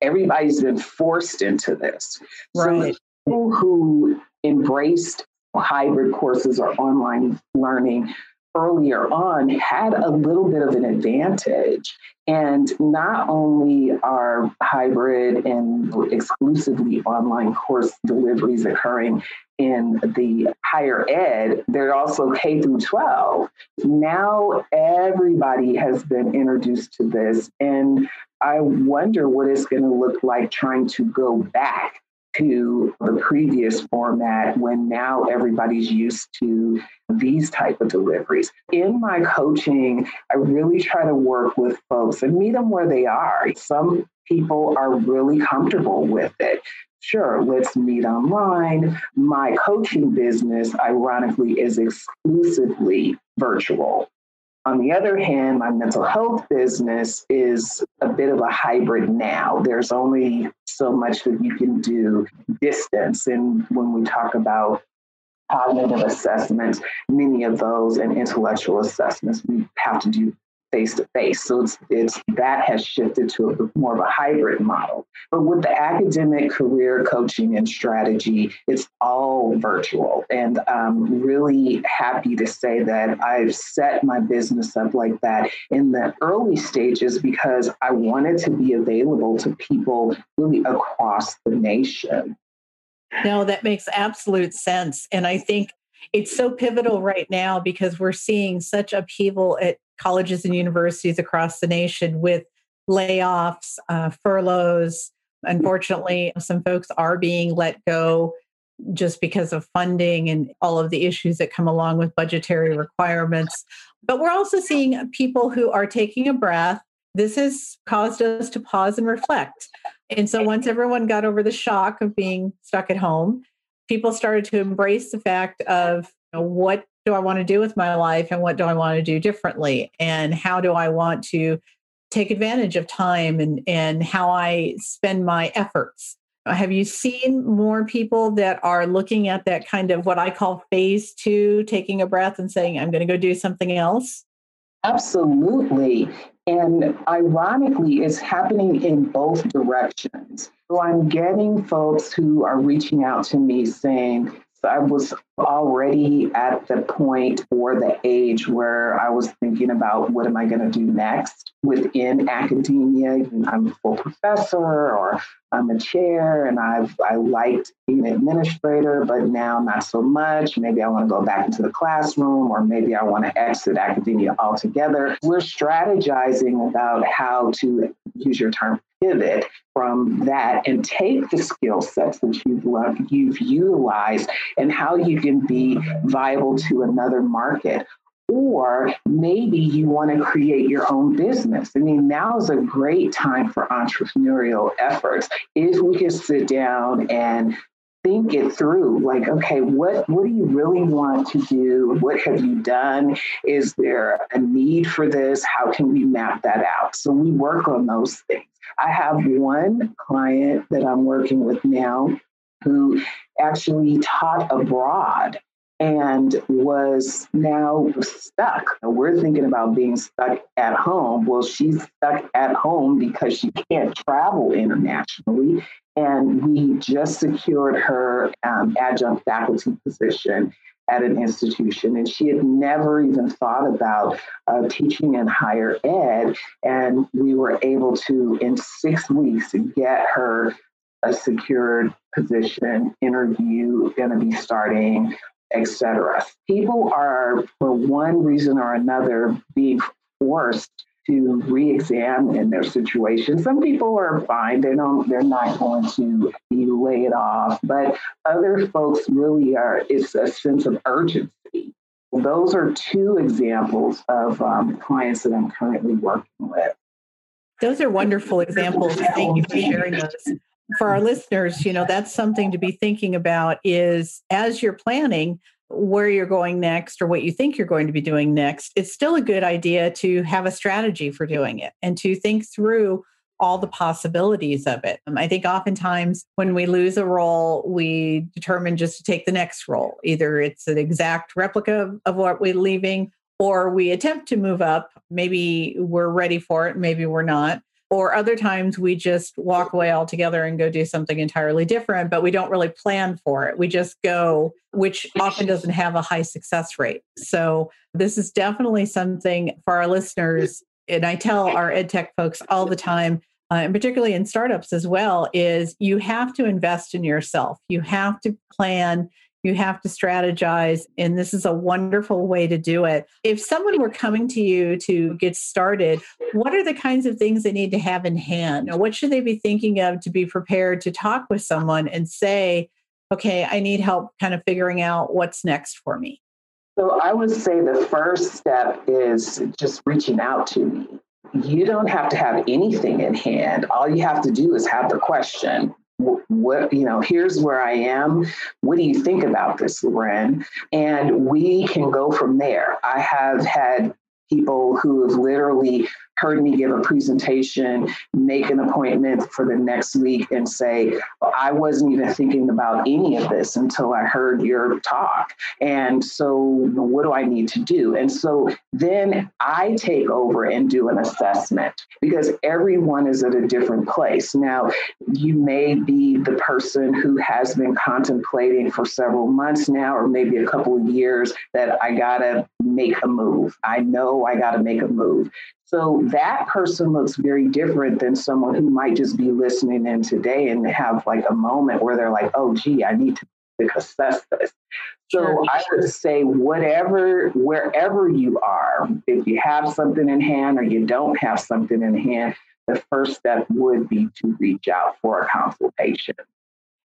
everybody's 0.00 0.62
been 0.62 0.78
forced 0.78 1.42
into 1.42 1.74
this. 1.74 2.20
Right. 2.54 2.94
So 2.94 3.00
people 3.26 3.52
who 3.52 4.20
embraced 4.44 5.26
hybrid 5.56 6.12
courses 6.12 6.60
or 6.60 6.72
online 6.80 7.40
learning 7.54 8.14
earlier 8.54 9.06
on 9.12 9.48
had 9.48 9.94
a 9.94 10.10
little 10.10 10.48
bit 10.48 10.62
of 10.62 10.74
an 10.74 10.84
advantage. 10.84 11.96
And 12.26 12.70
not 12.78 13.28
only 13.30 13.92
are 14.02 14.54
hybrid 14.62 15.46
and 15.46 16.12
exclusively 16.12 17.00
online 17.02 17.54
course 17.54 17.92
deliveries 18.04 18.66
occurring 18.66 19.22
in 19.56 19.98
the 20.02 20.54
higher 20.64 21.08
ed, 21.08 21.64
they're 21.68 21.94
also 21.94 22.32
K 22.32 22.60
through 22.60 22.80
12. 22.80 23.48
Now 23.84 24.64
everybody 24.72 25.74
has 25.76 26.04
been 26.04 26.34
introduced 26.34 26.92
to 26.94 27.08
this. 27.08 27.50
And 27.60 28.08
I 28.40 28.60
wonder 28.60 29.28
what 29.28 29.48
it's 29.48 29.64
going 29.64 29.82
to 29.82 29.88
look 29.88 30.22
like 30.22 30.50
trying 30.50 30.86
to 30.88 31.04
go 31.06 31.42
back 31.42 32.02
to 32.36 32.94
the 33.00 33.20
previous 33.20 33.80
format 33.82 34.56
when 34.56 34.88
now 34.88 35.24
everybody's 35.24 35.90
used 35.90 36.28
to 36.40 36.80
these 37.08 37.50
type 37.50 37.80
of 37.80 37.88
deliveries. 37.88 38.52
In 38.72 39.00
my 39.00 39.20
coaching, 39.20 40.08
I 40.30 40.36
really 40.36 40.80
try 40.80 41.04
to 41.04 41.14
work 41.14 41.56
with 41.56 41.78
folks 41.88 42.22
and 42.22 42.36
meet 42.36 42.52
them 42.52 42.70
where 42.70 42.88
they 42.88 43.06
are. 43.06 43.52
Some 43.56 44.06
people 44.26 44.76
are 44.76 44.94
really 44.96 45.40
comfortable 45.40 46.06
with 46.06 46.34
it. 46.38 46.60
Sure, 47.00 47.42
let's 47.42 47.76
meet 47.76 48.04
online. 48.04 49.00
My 49.14 49.56
coaching 49.64 50.10
business, 50.10 50.74
ironically, 50.78 51.60
is 51.60 51.78
exclusively 51.78 53.16
virtual. 53.38 54.10
On 54.64 54.78
the 54.78 54.92
other 54.92 55.16
hand, 55.16 55.60
my 55.60 55.70
mental 55.70 56.02
health 56.02 56.46
business 56.50 57.24
is 57.30 57.82
a 58.02 58.08
bit 58.08 58.28
of 58.28 58.40
a 58.40 58.50
hybrid 58.50 59.08
now. 59.08 59.62
There's 59.64 59.92
only 59.92 60.50
so 60.78 60.92
much 60.92 61.24
that 61.24 61.42
you 61.42 61.56
can 61.56 61.80
do 61.80 62.26
distance. 62.60 63.26
And 63.26 63.66
when 63.68 63.92
we 63.92 64.04
talk 64.04 64.34
about 64.34 64.82
cognitive 65.50 66.06
assessments, 66.06 66.80
many 67.08 67.42
of 67.42 67.58
those 67.58 67.98
and 67.98 68.16
intellectual 68.16 68.78
assessments 68.80 69.42
we 69.44 69.66
have 69.76 70.00
to 70.02 70.08
do 70.08 70.36
face 70.72 70.94
to 70.94 71.08
face. 71.14 71.44
So 71.44 71.62
it's, 71.62 71.78
it's 71.90 72.22
that 72.36 72.68
has 72.68 72.84
shifted 72.84 73.28
to 73.30 73.50
a, 73.50 73.78
more 73.78 73.94
of 73.94 74.00
a 74.00 74.10
hybrid 74.10 74.60
model. 74.60 75.06
But 75.30 75.42
with 75.42 75.62
the 75.62 75.70
academic 75.70 76.50
career 76.50 77.04
coaching 77.04 77.56
and 77.56 77.68
strategy, 77.68 78.52
it's 78.66 78.88
all 79.00 79.56
virtual. 79.58 80.24
And 80.30 80.60
I'm 80.68 81.20
really 81.20 81.82
happy 81.84 82.36
to 82.36 82.46
say 82.46 82.82
that 82.82 83.22
I've 83.22 83.54
set 83.54 84.04
my 84.04 84.20
business 84.20 84.76
up 84.76 84.94
like 84.94 85.20
that 85.20 85.50
in 85.70 85.92
the 85.92 86.14
early 86.20 86.56
stages 86.56 87.18
because 87.18 87.70
I 87.82 87.92
wanted 87.92 88.38
to 88.38 88.50
be 88.50 88.74
available 88.74 89.36
to 89.38 89.56
people 89.56 90.16
really 90.36 90.60
across 90.60 91.36
the 91.44 91.54
nation. 91.54 92.36
No, 93.24 93.44
that 93.44 93.64
makes 93.64 93.88
absolute 93.92 94.54
sense. 94.54 95.08
And 95.10 95.26
I 95.26 95.38
think 95.38 95.70
it's 96.12 96.34
so 96.34 96.50
pivotal 96.50 97.02
right 97.02 97.26
now 97.30 97.58
because 97.58 97.98
we're 97.98 98.12
seeing 98.12 98.60
such 98.60 98.92
upheaval 98.92 99.58
at 99.60 99.78
colleges 99.98 100.44
and 100.44 100.54
universities 100.54 101.18
across 101.18 101.60
the 101.60 101.66
nation 101.66 102.20
with 102.20 102.44
layoffs, 102.88 103.78
uh, 103.88 104.10
furloughs. 104.10 105.12
Unfortunately, 105.44 106.32
some 106.38 106.62
folks 106.62 106.88
are 106.96 107.18
being 107.18 107.54
let 107.54 107.84
go 107.86 108.32
just 108.92 109.20
because 109.20 109.52
of 109.52 109.68
funding 109.72 110.30
and 110.30 110.52
all 110.60 110.78
of 110.78 110.90
the 110.90 111.04
issues 111.04 111.38
that 111.38 111.52
come 111.52 111.66
along 111.68 111.98
with 111.98 112.14
budgetary 112.14 112.76
requirements. 112.76 113.64
But 114.04 114.20
we're 114.20 114.30
also 114.30 114.60
seeing 114.60 115.10
people 115.10 115.50
who 115.50 115.70
are 115.70 115.86
taking 115.86 116.28
a 116.28 116.32
breath. 116.32 116.80
This 117.14 117.36
has 117.36 117.76
caused 117.86 118.22
us 118.22 118.48
to 118.50 118.60
pause 118.60 118.98
and 118.98 119.06
reflect. 119.06 119.68
And 120.10 120.30
so 120.30 120.42
once 120.42 120.66
everyone 120.66 121.06
got 121.06 121.24
over 121.24 121.42
the 121.42 121.50
shock 121.50 122.00
of 122.00 122.14
being 122.14 122.52
stuck 122.62 122.90
at 122.90 122.96
home, 122.96 123.42
people 123.88 124.12
started 124.12 124.44
to 124.46 124.60
embrace 124.60 125.10
the 125.10 125.20
fact 125.20 125.60
of 125.62 126.12
you 126.32 126.38
know, 126.38 126.46
what 126.46 126.84
do 127.08 127.14
I 127.14 127.18
want 127.20 127.38
to 127.38 127.44
do 127.44 127.58
with 127.58 127.74
my 127.74 127.94
life 127.94 128.28
and 128.30 128.42
what 128.42 128.56
do 128.56 128.64
I 128.64 128.74
want 128.74 128.96
to 128.96 129.02
do 129.02 129.18
differently 129.18 129.90
and 129.98 130.34
how 130.34 130.60
do 130.60 130.72
I 130.74 130.90
want 130.90 131.24
to 131.28 131.58
take 132.10 132.30
advantage 132.30 132.76
of 132.76 132.86
time 132.86 133.40
and 133.40 133.62
and 133.66 134.02
how 134.02 134.30
I 134.30 134.74
spend 134.78 135.24
my 135.24 135.50
efforts. 135.54 136.16
Uh, 136.44 136.54
have 136.54 136.70
you 136.70 136.84
seen 136.84 137.46
more 137.46 137.84
people 137.86 138.30
that 138.32 138.60
are 138.62 138.86
looking 138.86 139.28
at 139.28 139.46
that 139.46 139.66
kind 139.66 139.90
of 139.90 140.04
what 140.04 140.18
I 140.18 140.30
call 140.30 140.64
phase 140.70 141.14
2 141.14 141.64
taking 141.64 142.02
a 142.02 142.06
breath 142.06 142.38
and 142.38 142.52
saying 142.52 142.78
I'm 142.78 142.90
going 142.90 143.06
to 143.06 143.12
go 143.12 143.16
do 143.16 143.34
something 143.34 143.72
else? 143.72 144.24
Absolutely. 144.84 146.08
And 146.46 146.96
ironically, 147.08 148.00
it's 148.00 148.18
happening 148.18 148.82
in 148.82 149.04
both 149.04 149.48
directions. 149.48 150.50
So 150.70 150.80
I'm 150.80 151.08
getting 151.08 151.64
folks 151.64 152.12
who 152.12 152.44
are 152.44 152.60
reaching 152.60 153.02
out 153.04 153.24
to 153.24 153.38
me 153.38 153.66
saying, 153.66 154.42
I 154.64 154.78
was 154.78 155.14
already 155.38 156.30
at 156.34 156.66
the 156.66 156.82
point 156.82 157.46
or 157.50 157.78
the 157.78 157.98
age 158.04 158.48
where 158.48 158.98
I 159.00 159.10
was 159.10 159.30
thinking 159.40 159.70
about 159.70 160.10
what 160.10 160.26
am 160.26 160.36
I 160.36 160.46
going 160.46 160.60
to 160.60 160.70
do 160.70 160.84
next 160.84 161.52
within 161.62 162.28
academia. 162.28 163.26
I'm 163.46 163.68
a 163.68 163.74
full 163.82 163.96
professor 163.96 164.58
or 164.58 165.20
I'm 165.52 165.70
a 165.70 165.78
chair 165.78 166.46
and 166.46 166.58
I've 166.58 166.94
I 167.08 167.14
liked 167.14 167.72
being 167.86 168.06
an 168.06 168.14
administrator, 168.14 169.04
but 169.06 169.28
now 169.28 169.60
not 169.60 169.84
so 169.84 170.02
much. 170.02 170.58
Maybe 170.58 170.82
I 170.82 170.88
want 170.88 171.08
to 171.08 171.08
go 171.08 171.22
back 171.22 171.46
into 171.46 171.62
the 171.62 171.70
classroom 171.70 172.50
or 172.50 172.62
maybe 172.62 172.94
I 172.94 173.02
want 173.04 173.24
to 173.24 173.38
exit 173.38 173.78
academia 173.78 174.34
altogether. 174.38 175.16
We're 175.22 175.38
strategizing 175.38 176.68
about 176.68 177.06
how 177.06 177.52
to 177.60 177.94
use 178.14 178.38
your 178.38 178.50
term, 178.50 178.80
pivot 179.02 179.46
from 179.74 180.24
that 180.24 180.66
and 180.66 180.84
take 180.84 181.28
the 181.30 181.38
skill 181.38 181.80
sets 181.80 182.18
that 182.20 182.42
you've 182.44 182.64
you've 183.10 183.40
utilized, 183.40 184.28
and 184.56 184.72
how 184.72 184.96
you 184.96 185.20
can 185.20 185.46
be 185.46 185.78
viable 186.04 186.56
to 186.56 186.82
another 186.82 187.22
market. 187.22 187.86
Or 188.30 188.94
maybe 189.06 189.58
you 189.58 189.88
want 189.88 190.10
to 190.10 190.22
create 190.22 190.68
your 190.68 190.90
own 190.92 191.16
business. 191.16 191.70
I 191.74 191.78
mean, 191.78 192.06
now 192.06 192.36
is 192.36 192.50
a 192.50 192.56
great 192.56 193.10
time 193.10 193.50
for 193.50 193.66
entrepreneurial 193.68 194.70
efforts. 194.78 195.30
If 195.54 195.80
we 195.80 195.96
can 195.96 196.10
sit 196.10 196.46
down 196.46 197.10
and 197.10 197.56
think 198.04 198.32
it 198.32 198.52
through 198.52 199.00
like 199.00 199.28
okay 199.28 199.60
what 199.60 200.08
what 200.08 200.24
do 200.24 200.30
you 200.30 200.44
really 200.44 200.82
want 200.82 201.26
to 201.28 201.42
do 201.46 201.96
what 202.00 202.20
have 202.20 202.40
you 202.44 202.60
done 202.62 203.16
is 203.44 203.74
there 203.74 204.20
a 204.32 204.38
need 204.38 204.88
for 204.88 205.08
this 205.08 205.44
how 205.44 205.70
can 205.72 205.92
we 205.92 206.04
map 206.04 206.42
that 206.42 206.64
out 206.80 206.94
so 206.94 207.10
we 207.10 207.30
work 207.30 207.66
on 207.66 207.86
those 207.86 208.16
things 208.28 208.46
i 208.78 208.90
have 208.90 209.16
one 209.26 209.94
client 209.98 210.64
that 210.70 210.84
i'm 210.84 211.04
working 211.04 211.44
with 211.44 211.62
now 211.64 212.08
who 212.64 213.00
actually 213.40 213.98
taught 213.98 214.50
abroad 214.50 215.38
and 215.80 216.42
was 216.48 217.28
now 217.32 217.92
stuck. 218.00 218.64
We're 218.82 219.20
thinking 219.20 219.44
about 219.44 219.74
being 219.74 219.96
stuck 219.96 220.40
at 220.56 220.74
home. 220.74 221.24
Well, 221.24 221.42
she's 221.42 221.82
stuck 221.82 222.28
at 222.34 222.54
home 222.54 222.98
because 222.98 223.38
she 223.38 223.52
can't 223.70 223.94
travel 223.94 224.52
internationally. 224.52 225.64
And 225.98 226.46
we 226.46 226.78
just 226.78 227.20
secured 227.20 227.76
her 227.76 228.32
um, 228.42 228.76
adjunct 228.78 229.24
faculty 229.24 229.76
position 229.84 230.52
at 230.90 231.02
an 231.02 231.20
institution. 231.20 231.96
And 231.96 232.08
she 232.08 232.28
had 232.28 232.44
never 232.44 233.02
even 233.02 233.28
thought 233.28 233.66
about 233.66 234.18
uh, 234.46 234.68
teaching 234.68 235.14
in 235.14 235.26
higher 235.26 235.78
ed. 235.84 236.36
And 236.62 237.06
we 237.12 237.34
were 237.34 237.58
able 237.62 237.96
to, 237.96 238.38
in 238.40 238.56
six 238.56 239.10
weeks, 239.10 239.52
get 239.76 240.06
her 240.14 240.54
a 241.02 241.12
secured 241.12 241.94
position 242.14 242.94
interview 243.00 243.92
going 243.94 244.10
to 244.10 244.18
be 244.18 244.32
starting 244.32 245.16
etc. 245.54 246.24
People 246.46 246.92
are, 246.94 247.44
for 247.58 247.72
one 247.72 248.22
reason 248.22 248.58
or 248.58 248.74
another, 248.74 249.40
being 249.54 249.80
forced 250.18 250.70
to 251.08 251.42
re-examine 251.46 252.50
their 252.50 252.62
situation. 252.62 253.42
Some 253.42 253.60
people 253.60 253.98
are 253.98 254.20
fine; 254.20 254.60
they 254.60 254.74
don't, 254.74 255.08
they're 255.08 255.22
not 255.22 255.58
going 255.58 255.88
to 255.90 256.32
be 256.50 256.66
laid 256.66 257.12
off. 257.12 257.58
But 257.62 257.98
other 258.24 258.68
folks 258.68 259.08
really 259.08 259.56
are. 259.56 259.82
It's 259.88 260.14
a 260.14 260.28
sense 260.28 260.66
of 260.66 260.80
urgency. 260.84 261.74
Those 262.12 262.54
are 262.54 262.72
two 262.72 263.18
examples 263.18 264.02
of 264.08 264.40
um, 264.40 264.76
clients 264.78 265.24
that 265.24 265.32
I'm 265.32 265.50
currently 265.50 265.94
working 265.94 266.24
with. 266.38 266.74
Those 267.60 267.80
are 267.80 267.90
wonderful 267.90 268.40
examples. 268.40 268.94
Thank 268.94 269.36
you 269.36 269.42
for 269.42 269.56
sharing 269.56 269.92
those 269.94 270.38
for 270.76 270.90
our 270.90 271.00
listeners, 271.00 271.64
you 271.64 271.72
know, 271.72 271.86
that's 271.86 272.12
something 272.12 272.50
to 272.52 272.58
be 272.58 272.72
thinking 272.72 273.14
about 273.14 273.58
is 273.64 274.22
as 274.30 274.62
you're 274.62 274.74
planning 274.74 275.40
where 275.70 276.08
you're 276.08 276.26
going 276.26 276.60
next 276.60 277.02
or 277.02 277.06
what 277.06 277.22
you 277.22 277.30
think 277.30 277.58
you're 277.58 277.66
going 277.66 277.86
to 277.86 277.92
be 277.92 278.00
doing 278.00 278.34
next, 278.34 278.72
it's 278.76 278.92
still 278.92 279.14
a 279.14 279.20
good 279.20 279.44
idea 279.44 279.90
to 279.90 280.22
have 280.22 280.46
a 280.46 280.50
strategy 280.50 281.10
for 281.10 281.26
doing 281.26 281.58
it 281.58 281.72
and 281.82 281.96
to 281.98 282.14
think 282.14 282.48
through 282.48 283.04
all 283.40 283.58
the 283.58 283.68
possibilities 283.68 284.66
of 284.66 284.82
it. 284.84 285.00
Um, 285.06 285.16
I 285.16 285.28
think 285.28 285.44
oftentimes 285.44 286.24
when 286.34 286.54
we 286.54 286.66
lose 286.66 286.96
a 286.96 287.06
role, 287.06 287.64
we 287.66 288.26
determine 288.34 288.76
just 288.76 288.96
to 288.98 289.04
take 289.04 289.26
the 289.26 289.32
next 289.32 289.68
role. 289.68 289.98
Either 290.02 290.40
it's 290.40 290.66
an 290.66 290.78
exact 290.78 291.36
replica 291.36 291.82
of, 291.82 292.00
of 292.04 292.16
what 292.16 292.40
we're 292.40 292.54
leaving, 292.54 293.12
or 293.38 293.70
we 293.70 293.92
attempt 293.92 294.26
to 294.28 294.36
move 294.36 294.60
up. 294.60 294.90
Maybe 295.10 295.76
we're 295.78 296.08
ready 296.08 296.40
for 296.40 296.66
it, 296.66 296.76
maybe 296.76 297.06
we're 297.06 297.22
not 297.22 297.62
or 297.90 298.14
other 298.14 298.36
times 298.36 298.78
we 298.78 298.94
just 298.94 299.36
walk 299.38 299.72
away 299.72 299.90
altogether 299.90 300.44
and 300.44 300.58
go 300.58 300.70
do 300.70 300.84
something 300.84 301.18
entirely 301.18 301.64
different, 301.64 302.10
but 302.10 302.22
we 302.22 302.30
don't 302.30 302.50
really 302.50 302.68
plan 302.68 303.16
for 303.16 303.46
it. 303.46 303.58
We 303.58 303.68
just 303.68 303.96
go, 304.02 304.52
which 304.72 305.06
often 305.18 305.46
doesn't 305.46 305.70
have 305.70 305.94
a 305.94 306.02
high 306.02 306.22
success 306.22 306.78
rate. 306.78 307.02
So, 307.16 307.70
this 307.94 308.18
is 308.18 308.30
definitely 308.30 308.84
something 308.86 309.58
for 309.64 309.74
our 309.74 309.86
listeners. 309.86 310.62
And 310.88 311.04
I 311.04 311.16
tell 311.16 311.48
our 311.48 311.72
ed 311.72 311.88
tech 311.88 312.14
folks 312.16 312.42
all 312.50 312.66
the 312.66 312.76
time, 312.76 313.22
uh, 313.50 313.54
and 313.54 313.74
particularly 313.74 314.12
in 314.12 314.26
startups 314.26 314.72
as 314.72 314.86
well, 314.86 315.28
is 315.32 315.74
you 315.78 315.98
have 315.98 316.34
to 316.34 316.44
invest 316.44 316.94
in 316.94 317.02
yourself. 317.02 317.58
You 317.68 317.80
have 317.80 318.20
to 318.20 318.36
plan 318.52 319.08
you 319.42 319.54
have 319.54 319.80
to 319.82 319.88
strategize, 319.88 320.82
and 320.96 321.16
this 321.16 321.32
is 321.32 321.44
a 321.44 321.52
wonderful 321.52 322.26
way 322.26 322.46
to 322.46 322.58
do 322.58 322.84
it. 322.84 323.06
If 323.22 323.40
someone 323.40 323.80
were 323.80 323.90
coming 323.90 324.28
to 324.28 324.40
you 324.40 324.76
to 324.78 325.14
get 325.14 325.36
started, 325.36 326.00
what 326.32 326.54
are 326.54 326.64
the 326.64 326.74
kinds 326.74 327.06
of 327.06 327.16
things 327.16 327.42
they 327.42 327.52
need 327.52 327.70
to 327.70 327.78
have 327.78 328.04
in 328.04 328.16
hand? 328.16 328.70
What 328.74 328.94
should 328.94 329.10
they 329.10 329.20
be 329.20 329.36
thinking 329.36 329.80
of 329.80 330.00
to 330.00 330.10
be 330.10 330.26
prepared 330.26 330.80
to 330.82 330.90
talk 330.90 331.26
with 331.30 331.42
someone 331.42 331.88
and 331.88 332.08
say, 332.08 332.68
okay, 333.12 333.46
I 333.48 333.60
need 333.60 333.80
help 333.80 334.10
kind 334.20 334.34
of 334.34 334.42
figuring 334.46 334.80
out 334.80 335.14
what's 335.14 335.44
next 335.44 335.80
for 335.84 335.98
me? 335.98 336.20
So 336.78 337.00
I 337.00 337.12
would 337.12 337.30
say 337.30 337.60
the 337.60 337.86
first 337.90 338.34
step 338.34 338.84
is 338.86 339.42
just 339.58 339.82
reaching 339.86 340.20
out 340.20 340.46
to 340.48 340.64
me. 340.64 340.86
You 341.34 341.66
don't 341.66 341.88
have 341.88 342.08
to 342.10 342.16
have 342.16 342.44
anything 342.48 343.00
in 343.00 343.14
hand. 343.14 343.66
All 343.70 343.88
you 343.88 344.02
have 344.02 344.22
to 344.22 344.30
do 344.30 344.54
is 344.54 344.66
have 344.66 344.88
the 344.88 344.98
question 344.98 345.74
what 345.98 346.72
you 346.72 346.84
know 346.84 347.00
here's 347.00 347.40
where 347.40 347.60
i 347.60 347.72
am. 347.72 348.26
What 348.60 348.76
do 348.76 348.82
you 348.82 349.02
think 349.02 349.24
about 349.24 349.58
this 349.58 349.82
loren? 349.82 350.44
And 350.72 351.26
we 351.26 351.66
can 351.66 351.90
go 351.90 352.12
from 352.12 352.38
there. 352.38 352.78
I 352.84 353.00
have 353.00 353.44
had 353.44 353.94
people 354.30 354.76
who 354.76 355.08
have 355.08 355.18
literally 355.18 355.88
heard 356.18 356.42
me 356.42 356.56
give 356.56 356.70
a 356.70 356.80
presentation, 356.80 357.88
make 358.12 358.50
an 358.50 358.60
appointment 358.60 359.30
for 359.32 359.44
the 359.44 359.56
next 359.56 359.96
week, 359.96 360.30
and 360.30 360.48
say, 360.48 360.98
I 361.36 361.52
wasn't 361.52 361.92
even 361.92 362.12
thinking 362.12 362.50
about 362.50 362.80
any 362.88 363.16
of 363.16 363.28
this 363.28 363.56
until 363.56 363.92
I 363.92 364.04
heard 364.04 364.42
your 364.42 364.80
talk. 364.80 365.34
And 365.60 366.04
so, 366.04 366.36
what 366.36 367.04
do 367.04 367.12
I 367.12 367.24
need 367.24 367.48
to 367.48 367.60
do? 367.60 367.96
And 367.96 368.10
so 368.10 368.48
then 368.72 369.30
I 369.40 369.74
take 369.76 370.08
over 370.10 370.44
and 370.44 370.70
do 370.70 370.88
an 370.88 370.98
assessment 370.98 371.74
because 372.00 372.30
everyone 372.42 373.06
is 373.06 373.22
at 373.22 373.34
a 373.34 373.46
different 373.46 373.88
place. 373.88 374.34
Now, 374.34 374.70
you 375.12 375.34
may 375.34 375.74
be 375.74 376.16
the 376.16 376.32
person 376.32 376.94
who 376.94 377.16
has 377.18 377.54
been 377.54 377.74
contemplating 377.74 378.70
for 378.70 378.84
several 378.84 379.26
months 379.26 379.68
now, 379.68 379.96
or 379.96 380.08
maybe 380.08 380.36
a 380.38 380.46
couple 380.46 380.76
of 380.76 380.88
years, 380.88 381.32
that 381.54 381.78
I 381.82 381.94
got 381.94 382.18
to 382.18 382.48
make 382.62 383.02
a 383.02 383.08
move. 383.08 383.56
I 383.64 383.80
know 383.80 384.26
I 384.26 384.36
got 384.36 384.52
to 384.52 384.62
make 384.62 384.82
a 384.82 384.88
move. 384.88 385.30
So 385.70 386.00
that 386.06 386.46
person 386.46 386.94
looks 386.94 387.16
very 387.16 387.46
different 387.48 388.00
than 388.00 388.16
someone 388.16 388.54
who 388.54 388.70
might 388.70 388.96
just 388.96 389.18
be 389.18 389.30
listening 389.30 389.86
in 389.86 390.00
today 390.02 390.48
and 390.48 390.66
have 390.66 391.06
like 391.06 391.24
a 391.28 391.34
moment 391.34 391.82
where 391.82 391.94
they're 391.94 392.10
like, 392.10 392.30
oh, 392.34 392.54
gee, 392.54 392.84
I 392.84 392.94
need 392.94 393.16
to 393.16 393.26
assess 393.76 394.22
this. 394.30 394.50
So. 395.10 395.44
I 395.50 395.62
would 395.72 395.90
say, 395.90 396.24
whatever, 396.24 397.28
wherever 397.34 398.08
you 398.08 398.38
are, 398.40 398.88
if 399.06 399.26
you 399.26 399.38
have 399.42 399.68
something 399.74 400.08
in 400.08 400.22
hand 400.22 400.58
or 400.58 400.62
you 400.62 400.86
don't 400.86 401.18
have 401.18 401.38
something 401.38 401.82
in 401.82 401.98
hand, 401.98 402.34
the 402.66 402.82
first 402.90 403.16
step 403.16 403.46
would 403.50 403.90
be 403.90 404.08
to 404.22 404.36
reach 404.40 404.68
out 404.68 404.96
for 405.02 405.20
a 405.20 405.28
consultation. 405.28 406.14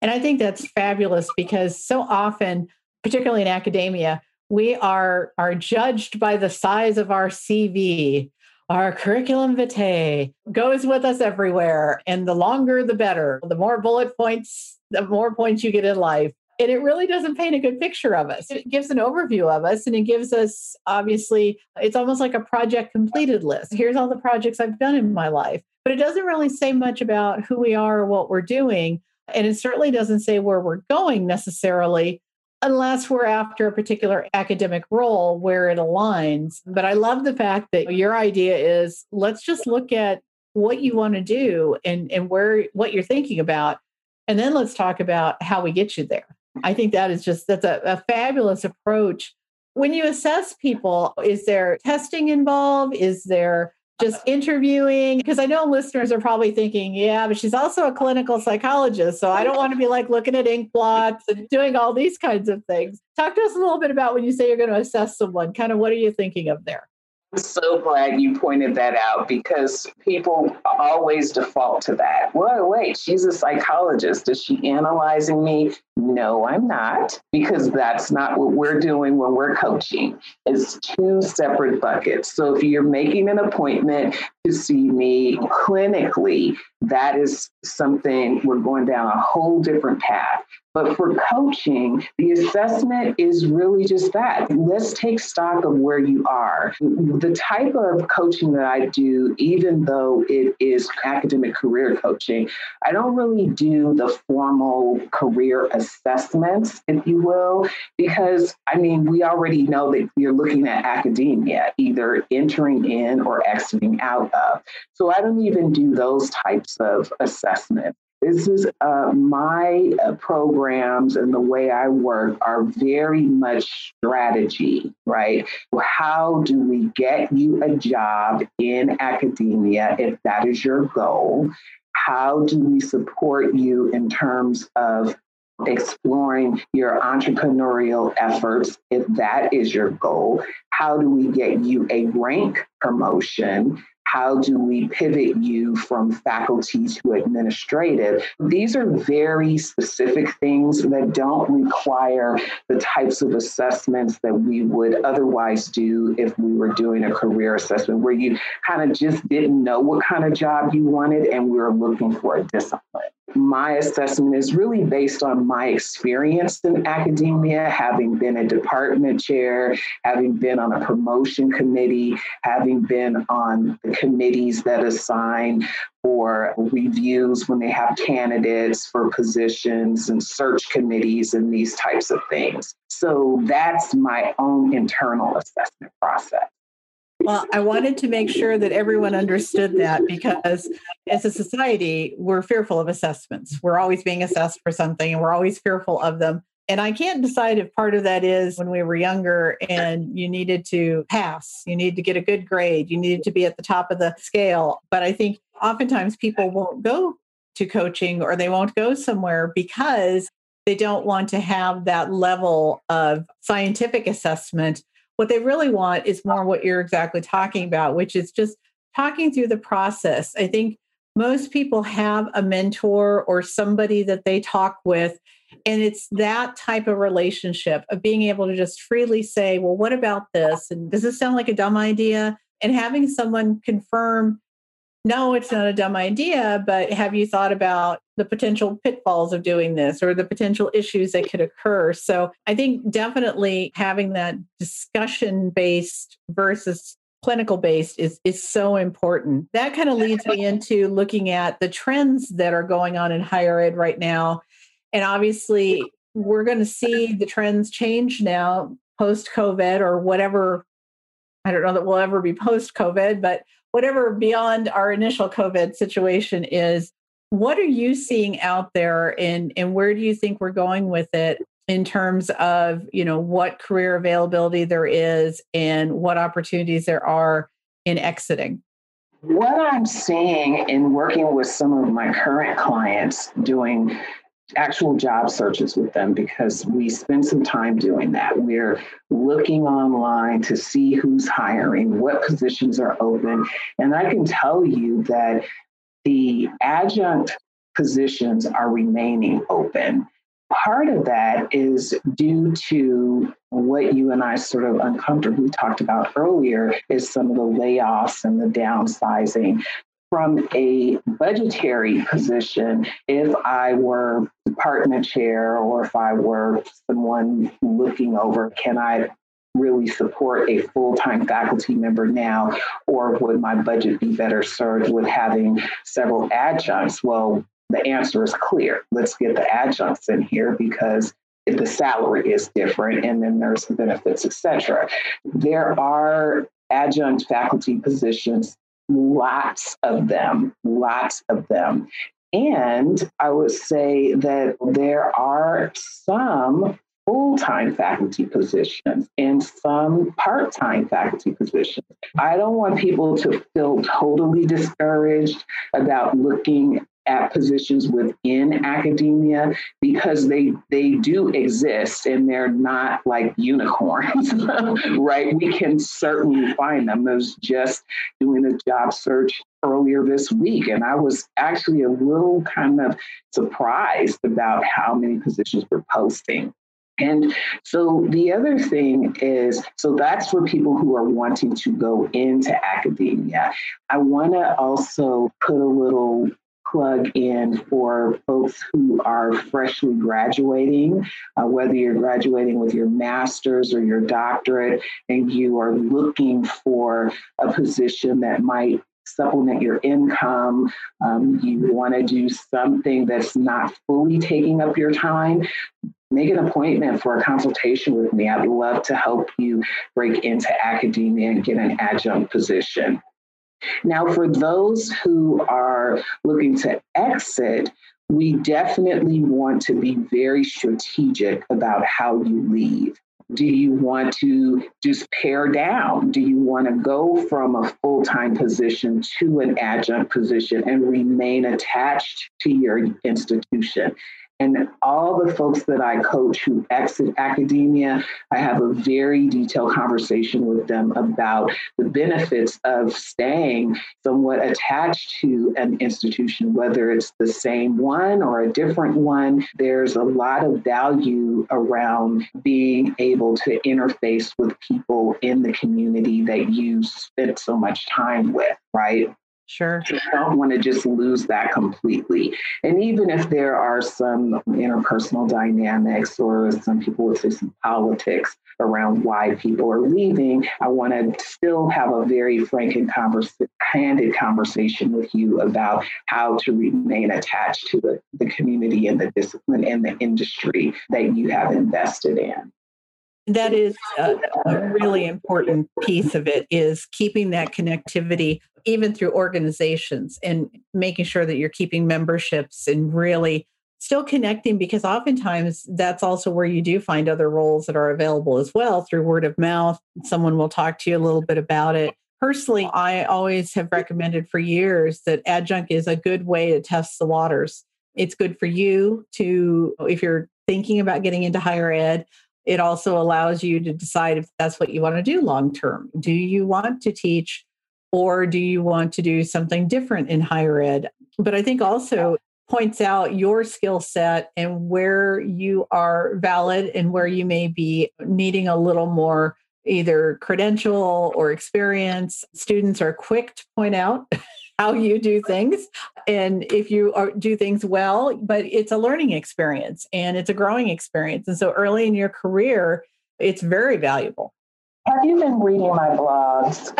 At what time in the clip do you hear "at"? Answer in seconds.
39.91-40.21, 60.35-60.47, 110.67-110.85, 203.45-203.57, 251.29-251.59, 357.09-357.33